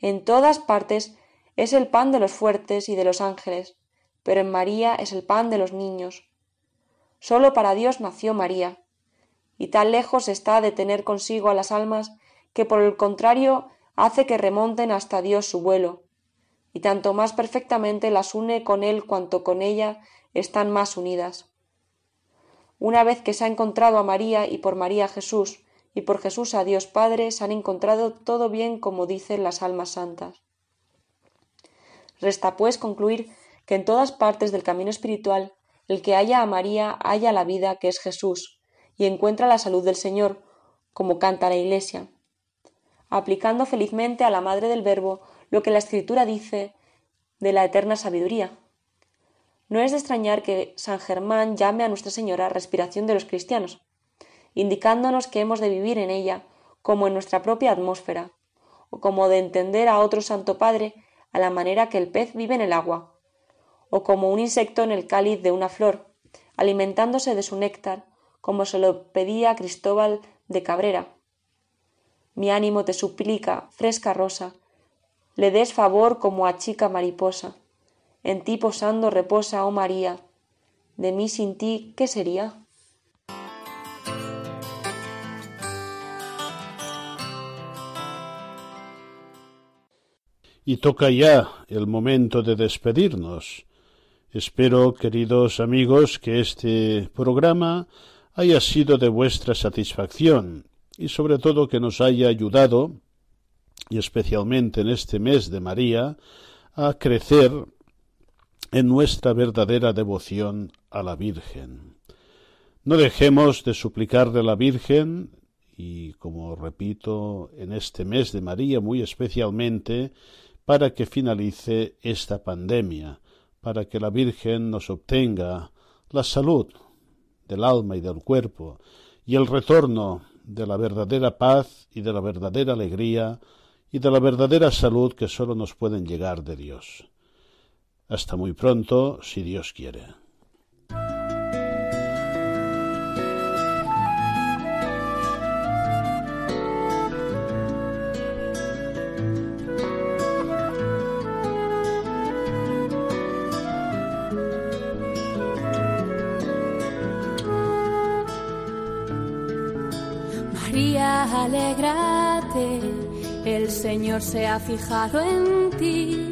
[0.00, 1.16] En todas partes
[1.56, 3.76] es el pan de los fuertes y de los ángeles,
[4.22, 6.28] pero en María es el pan de los niños.
[7.20, 8.82] Sólo para Dios nació María,
[9.58, 12.10] y tan lejos está de tener consigo a las almas
[12.52, 16.02] que por el contrario hace que remonten hasta Dios su vuelo,
[16.72, 20.00] y tanto más perfectamente las une con él cuanto con ella
[20.34, 21.46] están más unidas.
[22.78, 25.60] Una vez que se ha encontrado a María y por María a Jesús,
[25.94, 29.90] y por Jesús a Dios Padre, se han encontrado todo bien como dicen las almas
[29.90, 30.42] santas.
[32.20, 33.30] Resta pues concluir
[33.66, 35.52] que en todas partes del camino espiritual
[35.88, 38.60] el que haya a María haya la vida que es Jesús,
[38.96, 40.42] y encuentra la salud del Señor,
[40.92, 42.08] como canta la Iglesia,
[43.08, 45.20] aplicando felizmente a la Madre del Verbo
[45.50, 46.74] lo que la Escritura dice
[47.40, 48.58] de la eterna sabiduría.
[49.72, 53.80] No es de extrañar que San Germán llame a Nuestra Señora respiración de los cristianos,
[54.52, 56.42] indicándonos que hemos de vivir en ella
[56.82, 58.32] como en nuestra propia atmósfera,
[58.90, 60.92] o como de entender a otro Santo Padre
[61.32, 63.14] a la manera que el pez vive en el agua,
[63.88, 66.04] o como un insecto en el cáliz de una flor,
[66.58, 68.04] alimentándose de su néctar,
[68.42, 71.06] como se lo pedía Cristóbal de Cabrera,
[72.34, 74.52] mi ánimo te suplica, fresca rosa,
[75.34, 77.56] le des favor como a chica mariposa.
[78.24, 80.20] En ti posando reposa, oh María.
[80.96, 82.54] De mí sin ti, ¿qué sería?
[90.64, 93.66] Y toca ya el momento de despedirnos.
[94.30, 97.88] Espero, queridos amigos, que este programa
[98.34, 102.92] haya sido de vuestra satisfacción y sobre todo que nos haya ayudado,
[103.90, 106.16] y especialmente en este mes de María,
[106.74, 107.50] a crecer
[108.72, 111.98] en nuestra verdadera devoción a la Virgen.
[112.84, 115.30] No dejemos de suplicarle a la Virgen,
[115.76, 120.14] y como repito, en este mes de María muy especialmente,
[120.64, 123.20] para que finalice esta pandemia,
[123.60, 125.70] para que la Virgen nos obtenga
[126.08, 126.68] la salud
[127.46, 128.80] del alma y del cuerpo,
[129.26, 133.38] y el retorno de la verdadera paz y de la verdadera alegría
[133.90, 137.11] y de la verdadera salud que sólo nos pueden llegar de Dios.
[138.08, 140.06] Hasta muy pronto, si Dios quiere.
[160.72, 162.80] María, alégrate,
[163.44, 166.31] el Señor se ha fijado en ti,